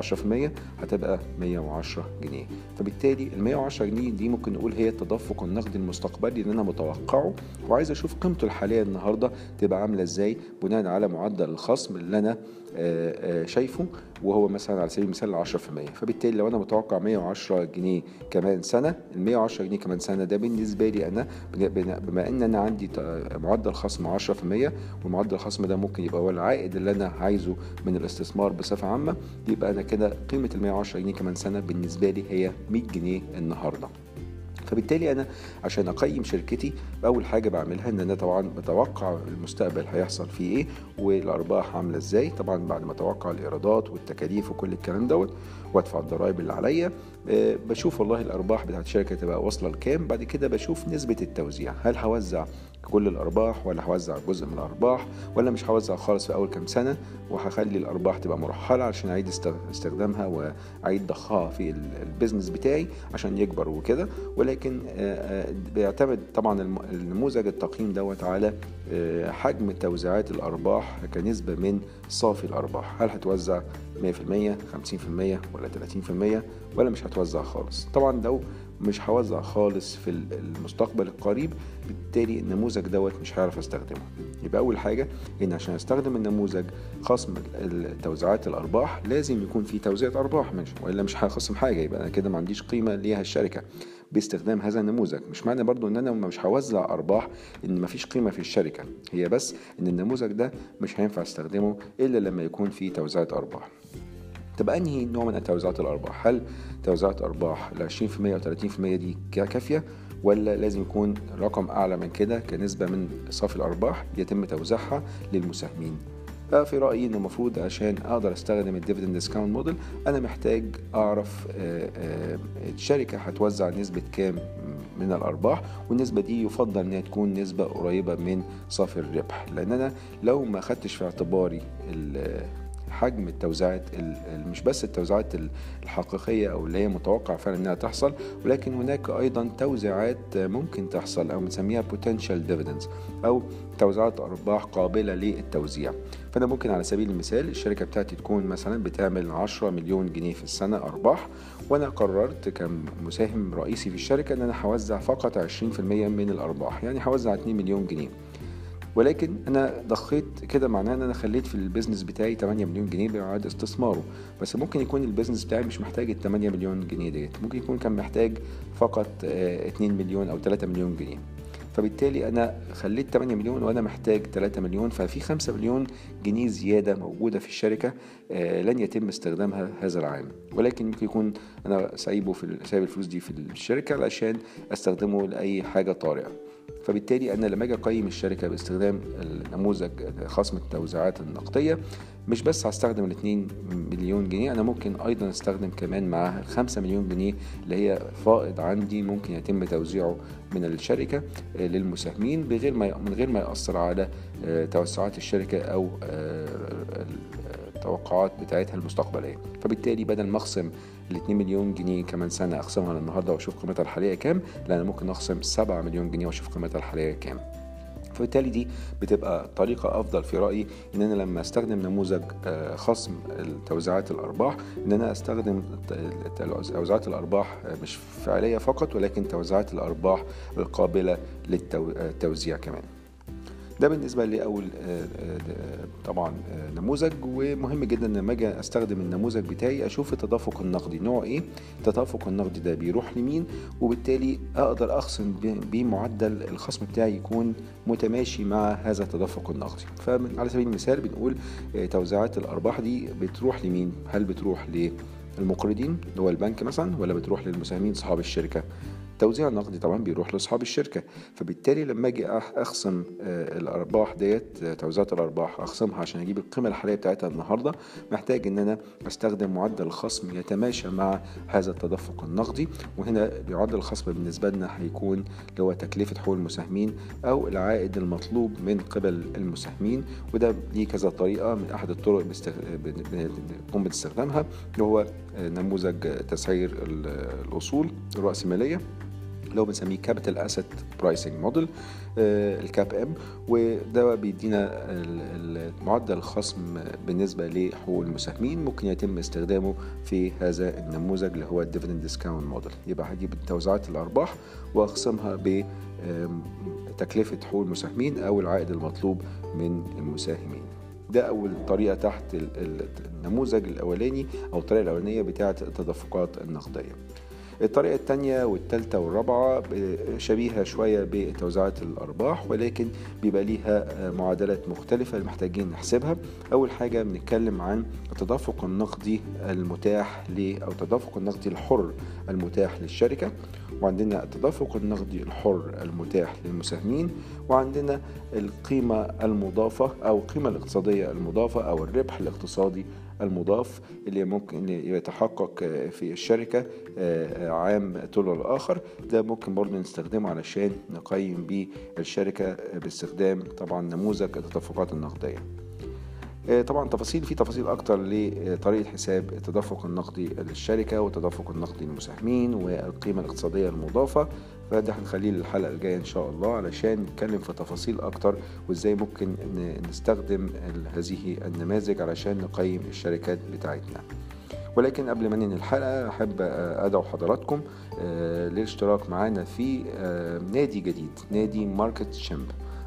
في 0.00 0.22
المية 0.24 0.52
هتبقى 0.80 1.18
مية 1.40 1.58
وعشرة 1.58 2.10
جنيه. 2.22 2.44
فبالتالي 2.78 3.26
المية 3.36 3.56
وعشرة 3.56 3.86
جنيه 3.86 4.10
دي 4.10 4.28
ممكن 4.28 4.52
نقول 4.52 4.72
هي 4.72 4.88
التدفق 4.88 5.42
النقدي 5.42 5.78
المستقبلي 5.78 6.40
اللي 6.40 6.52
أنا 6.52 6.62
متوقعه 6.62 7.34
وعايز 7.68 7.90
أشوف 7.90 8.14
قيمته 8.14 8.44
الحالية 8.44 8.82
النهاردة 8.82 9.30
تبقى 9.58 9.82
عاملة 9.82 10.02
إزاي 10.02 10.36
بناء 10.62 10.86
على 10.86 11.08
معدل 11.08 11.44
الخصم 11.50 11.96
اللي 11.96 12.18
آآ 12.18 12.36
شايفه 13.46 13.86
وهو 14.22 14.48
مثلا 14.48 14.80
على 14.80 14.88
سبيل 14.88 15.04
المثال 15.04 15.44
10% 15.46 15.48
فبالتالي 15.94 16.36
لو 16.38 16.48
أنا 16.48 16.58
متوقع 16.58 16.98
110 16.98 17.64
جنيه 17.64 18.02
كمان 18.30 18.62
سنة 18.62 18.94
ال 19.16 19.20
110 19.20 19.64
جنيه 19.64 19.78
كمان 19.78 19.98
سنة 19.98 20.24
ده 20.24 20.36
بالنسبة 20.36 20.88
لي 20.88 21.06
أنا 21.08 21.26
بما 22.06 22.28
إن 22.28 22.42
أنا 22.42 22.58
عندي 22.58 22.90
معدل 23.42 23.72
خصم 23.72 24.18
10% 24.18 24.32
والمعدل 25.04 25.34
الخصم 25.34 25.66
ده 25.66 25.76
ممكن 25.76 26.02
يبقى 26.04 26.20
هو 26.20 26.30
العائد 26.30 26.76
اللي 26.76 26.90
أنا 26.90 27.06
عايزه 27.20 27.56
من 27.86 27.96
الاستثمار 27.96 28.52
بصفة 28.52 28.88
عامة 28.88 29.16
يبقى 29.48 29.70
أنا 29.70 29.82
كده 29.82 30.12
قيمة 30.30 30.50
ال 30.54 30.62
110 30.62 31.00
جنيه 31.00 31.12
كمان 31.14 31.34
سنة 31.34 31.60
بالنسبة 31.60 32.10
لي 32.10 32.24
هي 32.30 32.50
100 32.70 32.82
جنيه 32.82 33.20
النهارده. 33.38 33.88
فبالتالي 34.70 35.12
أنا 35.12 35.26
عشان 35.64 35.88
أقيم 35.88 36.24
شركتي 36.24 36.72
أول 37.04 37.24
حاجة 37.24 37.48
بعملها 37.48 37.88
إن 37.88 38.00
أنا 38.00 38.14
طبعا 38.14 38.48
بتوقع 38.56 39.18
المستقبل 39.28 39.84
هيحصل 39.92 40.28
فيه 40.28 40.56
إيه 40.56 40.66
والأرباح 40.98 41.76
عاملة 41.76 41.96
إزاي. 41.98 42.30
طبعا 42.30 42.56
بعد 42.68 42.84
ما 42.84 42.92
أتوقع 42.92 43.30
الإيرادات 43.30 43.90
والتكاليف 43.90 44.50
وكل 44.50 44.72
الكلام 44.72 45.06
دوت 45.08 45.32
وادفع 45.74 45.98
الضرائب 45.98 46.40
اللي 46.40 46.52
عليا. 46.52 46.90
آه، 47.30 47.56
بشوف 47.68 48.00
والله 48.00 48.20
الأرباح 48.20 48.64
بتاعت 48.64 48.84
الشركة 48.84 49.14
تبقى 49.16 49.42
واصلة 49.44 49.68
لكام. 49.68 50.06
بعد 50.06 50.22
كده 50.24 50.48
بشوف 50.48 50.88
نسبة 50.88 51.16
التوزيع. 51.22 51.74
هل 51.82 51.96
هوزع 51.96 52.44
كل 52.82 53.08
الأرباح 53.08 53.66
ولا 53.66 53.82
هوزع 53.84 54.16
جزء 54.28 54.46
من 54.46 54.52
الأرباح 54.52 55.06
ولا 55.36 55.50
مش 55.50 55.64
هوزع 55.64 55.96
خالص 55.96 56.26
في 56.26 56.34
أول 56.34 56.48
كام 56.48 56.66
سنة؟ 56.66 56.96
وهخلي 57.30 57.78
الأرباح 57.78 58.18
تبقى 58.18 58.38
مرحلة 58.38 58.84
عشان 58.84 59.10
أعيد 59.10 59.28
استخدامها 59.70 60.26
وأعيد 60.26 61.06
ضخها 61.06 61.48
في 61.48 61.74
البيزنس 62.02 62.48
بتاعي 62.48 62.86
عشان 63.14 63.38
يكبر 63.38 63.68
وكده. 63.68 64.08
ولكن 64.36 64.80
آه، 64.88 65.14
آه، 65.48 65.54
بيعتمد 65.74 66.18
طبعا 66.34 66.62
النموذج 66.92 67.46
التقييم 67.46 67.92
دوت 67.92 68.24
على 68.24 68.52
حجم 69.30 69.70
توزيعات 69.70 70.30
الأرباح 70.30 71.00
كنسبة 71.14 71.54
من 71.54 71.80
صافي 72.08 72.44
الأرباح. 72.44 73.02
هل 73.02 73.10
هتوزع 73.10 73.60
100% 74.02 74.58
50% 74.72 75.40
ولا 75.60 75.68
30% 76.42 76.78
ولا 76.78 76.90
مش 76.90 77.04
هتوزع 77.06 77.42
خالص. 77.42 77.86
طبعا 77.94 78.20
لو 78.24 78.40
مش 78.80 79.00
هوزع 79.00 79.40
خالص 79.40 79.96
في 79.96 80.10
المستقبل 80.32 81.06
القريب 81.06 81.52
بالتالي 81.88 82.40
النموذج 82.40 82.80
دوت 82.88 83.12
مش 83.22 83.38
هعرف 83.38 83.58
أستخدمه. 83.58 84.00
يبقى 84.42 84.58
أول 84.58 84.78
حاجة 84.78 85.08
إن 85.42 85.52
عشان 85.52 85.74
أستخدم 85.74 86.16
النموذج 86.16 86.64
خصم 87.02 87.34
توزيعات 88.02 88.46
الأرباح 88.46 89.02
لازم 89.06 89.42
يكون 89.42 89.64
في 89.64 89.78
توزيع 89.78 90.10
أرباح 90.10 90.54
مش 90.54 90.68
وإلا 90.82 91.02
مش 91.02 91.24
هخصم 91.24 91.54
حاجة 91.54 91.80
يبقى 91.80 92.00
أنا 92.00 92.08
كده 92.08 92.28
ما 92.28 92.36
عنديش 92.38 92.62
قيمة 92.62 92.94
ليها 92.94 93.20
الشركة 93.20 93.62
باستخدام 94.12 94.60
هذا 94.60 94.80
النموذج. 94.80 95.20
مش 95.30 95.46
معنى 95.46 95.62
برضو 95.64 95.88
إن 95.88 95.96
أنا 95.96 96.12
مش 96.12 96.40
هوزع 96.40 96.84
أرباح 96.84 97.28
إن 97.64 97.80
مفيش 97.80 98.06
قيمة 98.06 98.30
في 98.30 98.38
الشركة. 98.38 98.84
هي 99.12 99.28
بس 99.28 99.54
إن 99.80 99.86
النموذج 99.86 100.32
ده 100.32 100.52
مش 100.80 101.00
هينفع 101.00 101.22
أستخدمه 101.22 101.76
إلا 102.00 102.18
لما 102.18 102.42
يكون 102.42 102.70
في 102.70 102.90
توزيعات 102.90 103.32
أرباح. 103.32 103.68
طب 104.60 104.70
أنهي 104.70 105.04
نوع 105.04 105.24
من 105.24 105.42
توزيعات 105.42 105.80
الأرباح؟ 105.80 106.26
هل 106.26 106.42
توزيعات 106.82 107.22
أرباح 107.22 107.72
ل 107.72 107.90
20% 107.90 108.02
أو 108.26 108.38
30% 108.40 108.80
دي 108.80 109.16
كافية 109.32 109.84
ولا 110.22 110.56
لازم 110.56 110.80
يكون 110.82 111.14
رقم 111.38 111.66
أعلى 111.70 111.96
من 111.96 112.10
كده 112.10 112.38
كنسبة 112.40 112.86
من 112.86 113.08
صافي 113.30 113.56
الأرباح 113.56 114.04
يتم 114.18 114.44
توزيعها 114.44 115.02
للمساهمين؟ 115.32 115.96
في 116.50 116.78
رأيي 116.78 117.06
ان 117.06 117.14
المفروض 117.14 117.58
عشان 117.58 117.94
أقدر 118.04 118.32
أستخدم 118.32 118.76
ال 118.76 118.80
dividend 118.80 119.12
discount 119.12 119.52
model 119.52 119.74
أنا 120.06 120.20
محتاج 120.20 120.64
أعرف 120.94 121.46
آه، 121.56 121.90
آه، 121.96 122.38
الشركة 122.74 123.18
هتوزع 123.18 123.70
نسبة 123.70 124.02
كام 124.12 124.38
من 125.00 125.12
الأرباح 125.12 125.62
والنسبة 125.90 126.20
دي 126.20 126.42
يفضل 126.44 126.80
إنها 126.80 127.00
تكون 127.00 127.34
نسبة 127.34 127.64
قريبة 127.64 128.14
من 128.14 128.42
صافي 128.68 129.00
الربح. 129.00 129.46
لأن 129.54 129.72
أنا 129.72 129.92
لو 130.22 130.44
ما 130.44 130.60
خدتش 130.60 130.94
في 130.94 131.04
اعتباري 131.04 131.62
حجم 133.00 133.28
التوزيعات 133.28 133.82
مش 134.50 134.62
بس 134.62 134.84
التوزيعات 134.84 135.32
الحقيقية 135.82 136.52
أو 136.52 136.66
اللي 136.66 136.78
هي 136.78 136.88
متوقع 136.88 137.36
فعلا 137.36 137.56
إنها 137.56 137.74
تحصل 137.74 138.12
ولكن 138.44 138.74
هناك 138.74 139.10
أيضا 139.10 139.50
توزيعات 139.58 140.36
ممكن 140.36 140.88
تحصل 140.88 141.30
أو 141.30 141.40
بنسميها 141.40 141.82
potential 141.82 142.50
dividends 142.50 142.88
أو 143.24 143.42
توزيعات 143.78 144.20
أرباح 144.20 144.64
قابلة 144.64 145.14
للتوزيع. 145.14 145.92
فأنا 146.32 146.46
ممكن 146.46 146.70
على 146.70 146.82
سبيل 146.82 147.10
المثال 147.10 147.48
الشركة 147.48 147.84
بتاعتي 147.84 148.16
تكون 148.16 148.46
مثلا 148.46 148.82
بتعمل 148.82 149.30
10 149.30 149.70
مليون 149.70 150.12
جنيه 150.12 150.32
في 150.32 150.44
السنة 150.44 150.76
أرباح 150.76 151.28
وأنا 151.70 151.88
قررت 151.88 152.48
كمساهم 152.48 153.54
رئيسي 153.54 153.90
في 153.90 153.96
الشركة 153.96 154.32
إن 154.32 154.42
أنا 154.42 154.62
هوزع 154.62 154.98
فقط 154.98 155.38
20% 155.38 155.80
من 155.80 156.30
الأرباح 156.30 156.84
يعني 156.84 157.00
هوزع 157.06 157.34
2 157.34 157.56
مليون 157.56 157.86
جنيه. 157.86 158.08
ولكن 158.94 159.36
أنا 159.48 159.82
ضخيت 159.88 160.44
كده 160.48 160.68
معناه 160.68 160.94
إن 160.94 161.02
أنا 161.02 161.12
خليت 161.12 161.46
في 161.46 161.54
البيزنس 161.54 162.02
بتاعي 162.02 162.34
8 162.34 162.64
مليون 162.64 162.86
جنيه 162.90 163.08
بيعاد 163.08 163.46
استثماره. 163.46 164.02
بس 164.42 164.56
ممكن 164.56 164.80
يكون 164.80 165.04
ال 165.04 165.08
business 165.08 165.44
بتاعي 165.44 165.62
مش 165.62 165.80
محتاج 165.80 166.10
ال 166.10 166.20
8 166.20 166.50
مليون 166.50 166.86
جنيه 166.86 167.10
ديت. 167.10 167.42
ممكن 167.42 167.58
يكون 167.58 167.78
كان 167.78 167.96
محتاج 167.96 168.38
فقط 168.74 169.06
2 169.24 169.90
آه، 169.90 169.94
مليون 169.94 170.28
أو 170.28 170.38
3 170.38 170.66
مليون 170.66 170.96
جنيه. 170.96 171.18
فبالتالي 171.72 172.28
أنا 172.28 172.54
خليت 172.72 173.10
8 173.10 173.34
مليون 173.34 173.62
وأنا 173.62 173.80
محتاج 173.80 174.26
3 174.26 174.60
مليون 174.60 174.90
ففي 174.90 175.20
5 175.20 175.52
مليون 175.52 175.86
جنيه 176.24 176.48
زيادة 176.48 176.94
موجودة 176.94 177.38
في 177.38 177.48
الشركة 177.48 177.92
آه، 178.30 178.62
لن 178.62 178.78
يتم 178.78 179.08
استخدامها 179.08 179.68
هذا 179.80 179.98
العام. 179.98 180.28
ولكن 180.54 180.86
ممكن 180.86 181.06
يكون 181.06 181.32
أنا 181.66 181.96
سايبه 181.96 182.32
في 182.32 182.56
سايب 182.64 182.82
الفلوس 182.82 183.06
دي 183.06 183.20
في 183.20 183.30
الشركة 183.30 183.94
علشان 183.94 184.36
أستخدمه 184.72 185.26
لأي 185.26 185.62
حاجة 185.62 185.92
طارئة. 185.92 186.49
فبالتالي 186.84 187.34
أنا 187.34 187.46
لما 187.46 187.64
أجي 187.64 187.74
اقيم 187.74 188.06
الشركة 188.06 188.48
باستخدام 188.48 189.00
النموذج 189.22 189.90
خصم 190.26 190.56
التوزيعات 190.56 191.20
النقدية؟ 191.20 191.78
مش 192.28 192.42
بس 192.42 192.66
هستخدم 192.66 193.04
ال 193.04 193.10
2 193.10 193.46
مليون 193.90 194.28
جنيه 194.28 194.52
أنا 194.52 194.62
ممكن 194.62 195.00
أيضا 195.00 195.30
أستخدم 195.30 195.70
كمان 195.70 196.10
معاها 196.10 196.40
ال 196.40 196.46
5 196.46 196.80
مليون 196.80 197.08
جنيه 197.08 197.34
اللي 197.64 197.76
هي 197.76 197.98
فائض 198.24 198.60
عندي 198.60 199.02
ممكن 199.02 199.34
يتم 199.34 199.64
توزيعه 199.64 200.16
من 200.54 200.64
الشركة 200.64 201.22
للمساهمين 201.58 202.42
بغير 202.42 202.74
ما 202.74 202.98
من 202.98 203.14
غير 203.14 203.28
ما 203.30 203.40
يأثر 203.40 203.76
على 203.76 204.08
آه، 204.44 204.64
توسعات 204.64 205.18
الشركة 205.18 205.58
أو 205.58 205.88
آه، 206.02 206.46
التوقعات 207.80 208.32
بتاعتها 208.40 208.74
المستقبلية. 208.74 209.36
فبالتالي 209.62 210.04
بدل 210.04 210.26
ما 210.26 210.36
أخصم 210.36 210.70
ال 211.10 211.16
2 211.16 211.38
مليون 211.38 211.74
جنيه 211.74 212.04
كمان 212.04 212.28
سنة 212.28 212.56
اقسمها 212.56 212.98
النهارده 212.98 213.32
وأشوف 213.32 213.56
قيمتها 213.62 213.82
الحالية 213.82 214.14
كام 214.14 214.40
لا 214.68 214.74
أنا 214.74 214.84
ممكن 214.84 215.10
أخصم 215.10 215.42
7 215.42 215.82
مليون 215.82 216.10
جنيه 216.10 216.26
وأشوف 216.26 216.48
قيمتها 216.48 216.78
الحالية 216.78 217.12
كام. 217.12 217.40
فبالتالي 218.14 218.50
دي 218.50 218.68
بتبقى 219.02 219.48
طريقة 219.56 220.00
أفضل 220.00 220.24
في 220.24 220.38
رأيي 220.38 220.66
إن 220.94 221.02
أنا 221.02 221.14
لما 221.14 221.40
أستخدم 221.40 221.78
نموذج 221.82 222.22
آه، 222.46 222.76
خصم 222.76 223.12
توزيعات 223.66 224.10
الأرباح 224.10 224.56
إن 224.86 224.92
أنا 224.92 225.12
أستخدم 225.12 225.62
توزيعات 226.72 227.08
الأرباح 227.08 227.58
آه، 227.64 227.76
مش 227.82 227.94
فعلية 228.24 228.58
فقط 228.58 228.94
ولكن 228.94 229.28
توزيعات 229.28 229.72
الأرباح 229.74 230.24
القابلة 230.56 231.18
للتوزيع 231.48 232.56
كمان. 232.56 232.82
ده 233.80 233.88
بالنسبة 233.88 234.24
لاول 234.24 234.64
آه، 234.82 235.04
آه، 235.18 235.38
طبعا 236.04 236.34
آه، 236.50 236.70
نموذج 236.70 237.12
ومهم 237.24 237.84
جدا 237.84 238.08
لما 238.08 238.32
أجي 238.32 238.48
أستخدم 238.48 239.00
النموذج 239.00 239.44
بتاعي 239.44 239.86
أشوف 239.86 240.12
التدفق 240.12 240.60
النقدي. 240.60 240.98
نوع 240.98 241.22
إيه؟ 241.22 241.42
التدفق 241.78 242.28
النقدي 242.28 242.60
ده 242.60 242.74
بيروح 242.74 243.16
لمين؟ 243.16 243.44
وبالتالي 243.80 244.38
أقدر 244.56 244.98
اخصم 244.98 245.34
بمعدل 245.72 246.42
الخصم 246.42 246.86
بتاعي 246.86 247.16
يكون 247.16 247.54
متماشي 247.86 248.44
مع 248.44 248.72
هذا 248.72 249.02
التدفق 249.02 249.50
النقدي. 249.50 249.84
فعلى 249.96 250.48
سبيل 250.48 250.66
المثال 250.66 251.00
بنقول 251.00 251.34
توزيعات 251.90 252.38
الأرباح 252.38 252.80
دي 252.80 253.08
بتروح 253.20 253.64
لمين؟ 253.64 253.92
هل 254.08 254.24
بتروح 254.24 254.66
للمقرضين 255.38 255.96
اللي 256.10 256.22
هو 256.22 256.30
البنك 256.30 256.62
مثلا 256.62 256.96
ولا 256.96 257.14
بتروح 257.14 257.46
للمساهمين 257.46 257.94
صحاب 257.94 258.18
الشركة؟ 258.18 258.62
التوزيع 259.20 259.48
النقدي 259.48 259.78
طبعا 259.78 259.98
بيروح 259.98 260.32
لأصحاب 260.34 260.62
الشركة. 260.62 261.02
فبالتالي 261.34 261.84
لما 261.84 262.08
أجي 262.08 262.26
أخصم 262.28 263.04
آه، 263.20 263.58
الأرباح 263.58 264.14
ديت 264.14 264.62
آه، 264.62 264.74
توزيعات 264.74 265.12
الأرباح 265.12 265.60
أخصمها 265.60 265.98
عشان 265.98 266.20
أجيب 266.20 266.38
القيمة 266.38 266.68
الحالية 266.68 266.94
بتاعتها 266.94 267.28
النهارده 267.28 267.72
محتاج 268.12 268.46
إن 268.46 268.58
أنا 268.58 268.78
أستخدم 269.06 269.50
معدل 269.50 269.86
الخصم 269.86 270.36
يتماشى 270.36 270.88
مع 270.88 271.20
هذا 271.46 271.70
التدفق 271.70 272.24
النقدي. 272.24 272.68
وهنا 272.98 273.30
معدل 273.48 273.74
الخصم 273.74 274.12
بالنسبة 274.12 274.50
لنا 274.50 274.80
هيكون 274.80 275.24
اللي 275.50 275.62
هو 275.62 275.72
تكلفة 275.72 276.20
حقوق 276.20 276.34
المساهمين 276.34 276.96
أو 277.24 277.48
العائد 277.48 277.96
المطلوب 277.96 278.52
من 278.66 278.78
قبل 278.80 279.22
المساهمين. 279.36 280.04
وده 280.34 280.54
ليه 280.74 280.86
كذا 280.86 281.10
طريقة 281.10 281.54
من 281.54 281.70
أحد 281.70 281.90
الطرق 281.90 282.24
بنقوم 283.12 283.84
باستخدامها 283.84 284.46
اللي 284.72 284.84
هو 284.84 285.06
آه، 285.36 285.48
نموذج 285.48 286.16
تسعير 286.28 286.82
الأصول 287.46 287.90
الرأسمالية. 288.16 288.80
اللي 289.50 289.60
هو 289.60 289.64
بنسميه 289.64 289.96
capital 289.98 290.38
asset 290.38 290.64
pricing 291.00 291.32
model 291.40 291.68
ال 292.18 292.94
CAPM 292.94 293.14
وده 293.48 294.14
بيدينا 294.14 294.86
معدل 295.82 296.14
الخصم 296.14 296.80
بالنسبة 297.06 297.46
لحقوق 297.48 298.02
المساهمين 298.04 298.64
ممكن 298.64 298.86
يتم 298.86 299.18
استخدامه 299.18 299.74
في 300.04 300.32
هذا 300.40 300.78
النموذج 300.78 301.32
اللي 301.32 301.44
هو 301.44 301.62
ال 301.62 301.66
dividend 301.66 302.00
discount 302.02 302.46
model 302.46 302.72
يبقى 302.86 303.12
هجيب 303.12 303.34
توزيعات 303.46 303.88
الأرباح 303.88 304.34
وأخصمها 304.74 305.38
بتكلفه 306.96 307.38
حقوق 307.46 307.62
المساهمين 307.62 308.18
أو 308.18 308.40
العائد 308.40 308.70
المطلوب 308.70 309.22
من 309.54 309.82
المساهمين. 309.98 310.62
ده 311.10 311.20
أول 311.20 311.50
طريقة 311.68 311.94
تحت 311.94 312.22
النموذج 313.14 313.64
الأولاني 313.68 314.26
أو 314.52 314.58
الطريقة 314.58 314.82
الأولانية 314.82 315.22
بتاعة 315.22 315.56
التدفقات 315.62 316.38
النقدية. 316.38 316.92
الطريقة 317.62 317.94
التانية 317.94 318.44
والتالتة 318.44 318.98
والرابعة 318.98 319.62
شبيهة 320.18 320.62
شوية 320.62 321.06
بتوزيعات 321.12 321.82
الأرباح 321.82 322.50
ولكن 322.50 322.88
بيبقى 323.22 323.44
ليها 323.44 324.10
معادلات 324.10 324.68
مختلفة 324.68 325.18
محتاجين 325.18 325.70
نحسبها. 325.70 326.16
أول 326.52 326.70
حاجة 326.70 327.02
بنتكلم 327.02 327.60
عن 327.60 327.84
التدفق 328.12 328.64
النقدي 328.64 329.20
المتاح 329.48 330.24
ل 330.30 330.62
أو 330.62 330.70
التدفق 330.70 331.16
النقدي 331.16 331.48
الحر 331.48 331.90
المتاح 332.28 332.80
للشركة 332.80 333.32
وعندنا 333.82 334.22
التدفق 334.24 334.76
النقدي 334.76 335.22
الحر 335.22 335.62
المتاح 335.82 336.34
للمساهمين 336.44 337.10
وعندنا 337.48 338.00
القيمة 338.32 338.96
المضافة 339.22 339.90
أو 340.04 340.18
القيمة 340.18 340.48
الاقتصادية 340.48 341.10
المضافة 341.10 341.60
أو 341.62 341.84
الربح 341.84 342.18
الاقتصادي 342.20 342.84
المضاف 343.20 343.80
اللي 344.06 344.24
ممكن 344.24 344.68
يتحقق 344.68 345.64
في 345.90 346.12
الشركة 346.12 346.66
عام 347.38 348.00
طول 348.12 348.32
الآخر 348.40 348.80
ده 349.10 349.22
ممكن 349.22 349.54
برضه 349.54 349.78
نستخدمه 349.78 350.30
علشان 350.30 350.70
نقيم 350.90 351.46
بيه 351.46 351.66
الشركة 351.98 352.56
باستخدام 352.78 353.40
طبعا 353.42 353.80
نموذج 353.82 354.22
التدفقات 354.38 354.92
النقدية. 354.92 355.38
طبعا 356.66 356.88
تفاصيل 356.88 357.22
في 357.24 357.34
تفاصيل 357.34 357.66
أكتر 357.68 358.00
لطريقة 358.02 358.90
حساب 358.90 359.32
التدفق 359.32 359.86
النقدي 359.86 360.26
للشركة 360.28 361.00
والتدفق 361.00 361.50
النقدي 361.50 361.84
للمساهمين 361.84 362.54
والقيمة 362.54 363.20
الاقتصادية 363.20 363.68
المضافة. 363.68 364.28
فده 364.70 364.92
هنخليه 364.92 365.30
للحلقه 365.30 365.70
الجاية 365.70 365.96
إن 365.96 366.04
شاء 366.04 366.30
الله 366.30 366.52
علشان 366.56 366.92
نتكلم 367.02 367.38
في 367.38 367.52
تفاصيل 367.52 368.00
أكتر 368.00 368.36
وإزاي 368.68 368.94
ممكن 368.94 369.34
نستخدم 369.88 370.50
هذه 370.96 371.36
النماذج 371.46 372.02
علشان 372.02 372.38
نقيم 372.38 372.80
الشركات 372.88 373.38
بتاعتنا. 373.52 374.00
ولكن 374.76 375.08
قبل 375.08 375.30
ما 375.30 375.36
ننهي 375.36 375.56
الحلقة 375.56 376.08
أحب 376.08 376.34
أدعو 376.40 377.02
حضراتكم 377.02 377.60
للاشتراك 378.02 379.10
معانا 379.10 379.44
في 379.44 379.82
نادي 380.52 380.80
جديد 380.80 381.10
نادي 381.30 381.66
Market 381.66 382.14
Chimp. 382.14 382.46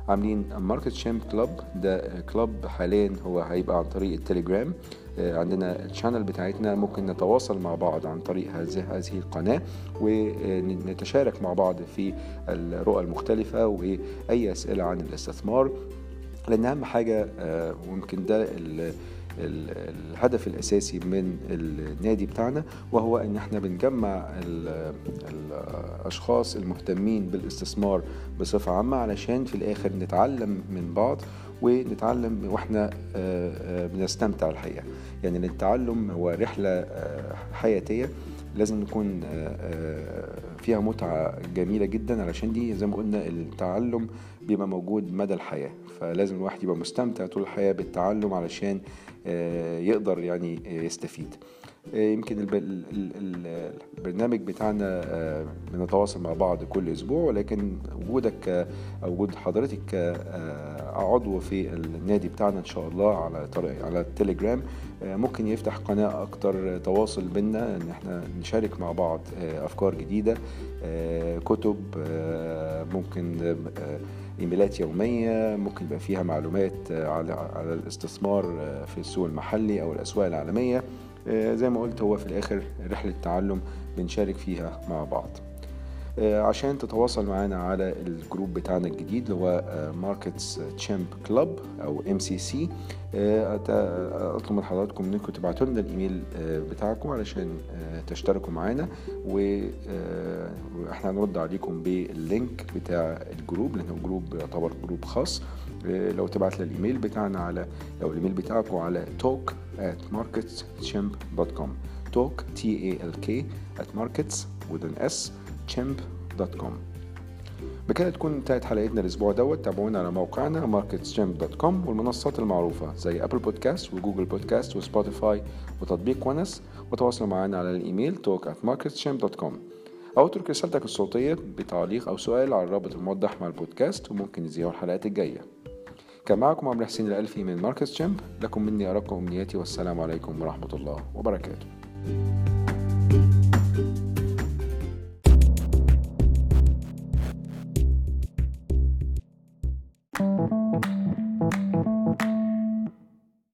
عاملين 0.10 0.46
Market 0.58 0.92
Chimp 0.92 1.22
Club 1.32 1.50
ده 1.76 2.22
club 2.34 2.66
حاليا 2.66 3.14
هو 3.26 3.40
هيبقى 3.42 3.78
عن 3.78 3.84
طريق 3.84 4.14
التليجرام. 4.14 4.74
عندنا 5.18 5.86
ال 5.86 5.90
channel 5.90 6.24
بتاعتنا 6.24 6.76
ممكن 6.76 7.06
نتواصل 7.06 7.60
مع 7.60 7.76
بعض 7.76 8.06
عن 8.06 8.20
طريق 8.20 8.52
هذه 8.92 9.18
القناة 9.18 9.62
ونتشارك 10.02 11.42
مع 11.42 11.54
بعض 11.54 11.76
في 11.96 12.14
الرؤى 12.50 13.04
المختلفة 13.04 13.68
وأي 13.68 14.52
أسئلة 14.52 14.84
عن 14.84 15.02
الاستثمار. 15.02 15.72
لأن 16.48 16.66
أهم 16.66 16.86
حاجة 16.86 17.28
ويمكن 17.90 18.26
ده 18.26 18.48
الهدف 19.40 20.48
الأساسي 20.48 21.00
من 21.00 21.38
النادي 21.50 22.26
بتاعنا 22.26 22.64
وهو 22.92 23.18
إن 23.18 23.36
إحنا 23.38 23.60
بنجمع 23.60 24.30
الأشخاص 25.32 26.56
المهتمين 26.56 27.26
بالاستثمار 27.30 28.02
بصفة 28.40 28.72
عامة 28.72 28.98
علشان 28.98 29.46
في 29.46 29.56
الآخر 29.56 29.92
نتعلم 29.94 30.50
من 30.50 30.94
بعض 30.96 31.22
ونتعلم 31.62 32.48
وإحنا 32.52 32.90
بنستمتع 33.94 34.50
الحقيقة. 34.50 34.84
يعني 35.24 35.48
التعلم 35.48 36.12
هو 36.12 36.30
رحلة 36.30 36.86
حياتية 37.54 38.10
لازم 38.56 38.82
نكون 38.82 39.22
فيها 40.62 40.80
متعة 40.80 41.38
جميلة 41.56 41.86
جدا 41.86 42.22
علشان 42.24 42.54
دي 42.54 42.74
زي 42.76 42.86
ما 42.88 42.96
قلنا 42.96 43.28
التعلم 43.28 44.08
بيبقى 44.48 44.68
موجود 44.68 45.14
مدى 45.14 45.34
الحياة. 45.34 45.72
فلازم 46.04 46.36
الواحد 46.36 46.64
يبقى 46.64 46.76
مستمتع 46.76 47.26
طول 47.26 47.44
الحياة 47.44 47.72
بالتعلم 47.72 48.34
علشان 48.34 48.80
يقدر 49.80 50.20
يعني 50.20 50.60
يستفيد. 50.86 51.36
يمكن 51.94 52.48
البرنامج 53.98 54.40
بتاعنا 54.42 55.02
بنتواصل 55.74 56.22
مع 56.22 56.34
بعض 56.34 56.64
كل 56.64 56.90
أسبوع 56.90 57.24
ولكن 57.24 57.74
وجودك 58.02 58.68
أو 59.04 59.12
وجود 59.12 59.36
حضرتك 59.36 59.96
عضو 60.96 61.40
في 61.40 61.74
النادي 61.74 62.28
بتاعنا 62.28 62.60
إن 62.60 62.66
شاء 62.66 62.88
الله 62.88 63.24
على 63.24 63.48
على 63.84 64.00
التليجرام 64.02 64.62
ممكن 65.04 65.48
يفتح 65.48 65.78
قناة 65.78 66.22
أكتر 66.24 66.78
تواصل 66.78 67.22
بينا 67.28 67.76
إن 67.76 67.90
إحنا 67.90 68.24
نشارك 68.40 68.80
مع 68.80 68.92
بعض 68.92 69.20
أفكار 69.42 69.96
جديدة 69.96 70.38
كتب 71.46 71.78
ممكن 72.94 73.56
إيميلات 74.40 74.80
يومية 74.80 75.56
ممكن 75.56 75.86
يبقى 75.86 76.00
فيها 76.00 76.24
معلومات 76.24 76.92
على 76.92 77.34
على 77.34 77.74
الاستثمار 77.74 78.44
في 78.88 78.98
السوق 78.98 79.26
المحلي 79.26 79.82
أو 79.82 79.94
الأسواق 79.94 80.26
العالمية. 80.28 80.84
زي 81.54 81.70
ما 81.70 81.82
قلت 81.82 82.02
هو 82.02 82.18
في 82.18 82.26
الآخر 82.26 82.64
رحلة 82.92 83.14
تعلم 83.22 83.62
بنشارك 83.98 84.36
فيها 84.36 84.82
مع 84.90 85.04
بعض. 85.04 85.30
عشان 86.20 86.78
تتواصل 86.78 87.26
معنا 87.26 87.56
على 87.56 87.96
ال 88.08 88.15
group 88.15 88.54
بتاعنا 88.54 88.88
الجديد 88.88 89.32
اللي 89.32 89.44
هو 89.44 89.64
Markets 90.02 90.60
Chimp 90.78 91.06
Club 91.28 91.60
أو 91.84 92.04
MCC 92.12 92.70
أطلب 93.16 94.52
من 94.52 94.64
حضراتكم 94.64 95.04
إنكم 95.04 95.32
تبعتوا 95.32 95.68
لنا 95.68 95.80
الإيميل 95.80 96.24
بتاعكم 96.72 97.10
علشان 97.10 97.58
تشتركوا 98.08 98.54
معانا. 98.54 98.88
وإحنا 99.26 101.12
هنرد 101.12 101.38
عليكم 101.38 101.84
بال 101.84 102.11
link 102.11 102.66
بتاع 102.76 103.24
ال 103.40 103.46
group 103.46 103.78
لأنه 103.78 103.98
group 104.04 104.36
يعتبر 104.36 104.72
group 104.84 105.06
خاص. 105.06 105.42
لو 105.86 106.28
تبعت 106.28 106.60
لنا 106.60 106.72
الإيميل 106.72 106.98
بتاعنا 106.98 107.40
على 107.40 107.66
لو 108.02 108.10
الإيميل 108.10 108.32
بتاعكم 108.32 108.76
على 108.76 109.06
talk 109.24 109.54
at 109.80 110.16
marketschimp.com 110.16 111.70
talk 112.16 112.44
t 112.60 112.62
a 112.62 112.94
l 113.04 113.14
k 113.26 113.44
at 113.82 114.00
markets 114.00 114.36
with 114.72 114.84
an 114.84 115.10
s. 115.14 115.32
chimp.com 115.70 116.74
بكده 117.90 118.10
تكون 118.10 118.34
انتهت 118.34 118.66
حلقتنا 118.66 119.02
الأسبوع 119.02 119.32
دوت. 119.32 119.66
تابعونا 119.66 120.00
على 120.00 120.12
موقعنا 120.12 120.82
marketschimp.com 120.82 121.64
والمنصات 121.64 122.40
المعروفة 122.40 122.96
زي 122.96 123.24
Apple 123.24 123.40
Podcast 123.40 123.94
و 123.94 123.98
Google 123.98 124.26
Podcast 124.26 124.76
و 124.76 124.84
Spotify 124.84 125.44
وتطبيق 125.82 126.28
ونس. 126.28 126.62
وتواصلوا 126.92 127.30
معنا 127.30 127.58
على 127.58 127.72
الإيميل 127.72 128.16
talk 128.16 128.42
at 128.46 128.68
marketschimp.com 128.68 129.54
أو 130.18 130.26
اترك 130.26 130.50
رسالتك 130.50 130.86
الصوتية 130.86 131.38
بتعليق 131.58 132.08
أو 132.08 132.18
سؤال 132.18 132.54
على 132.54 132.64
الرابط 132.64 132.96
الموضح 132.96 133.42
مع 133.42 133.48
البودكاست 133.48 134.12
وممكن 134.12 134.44
نذيعه 134.44 134.70
الحلقات 134.70 135.06
الجاية. 135.06 135.42
كان 136.26 136.40
معكم 136.40 136.68
عمرو 136.68 136.86
حسين 136.86 137.08
الألفي 137.08 137.44
من 137.44 137.62
Market 137.62 137.84
Chimp 137.84 138.20
لكم 138.42 138.62
مني 138.62 138.92
أرق 138.92 139.14
أمنياتي 139.14 139.58
والسلام 139.58 140.02
عليكم 140.02 140.42
ورحمة 140.42 140.74
الله 140.74 140.98
وبركاته. 141.16 141.68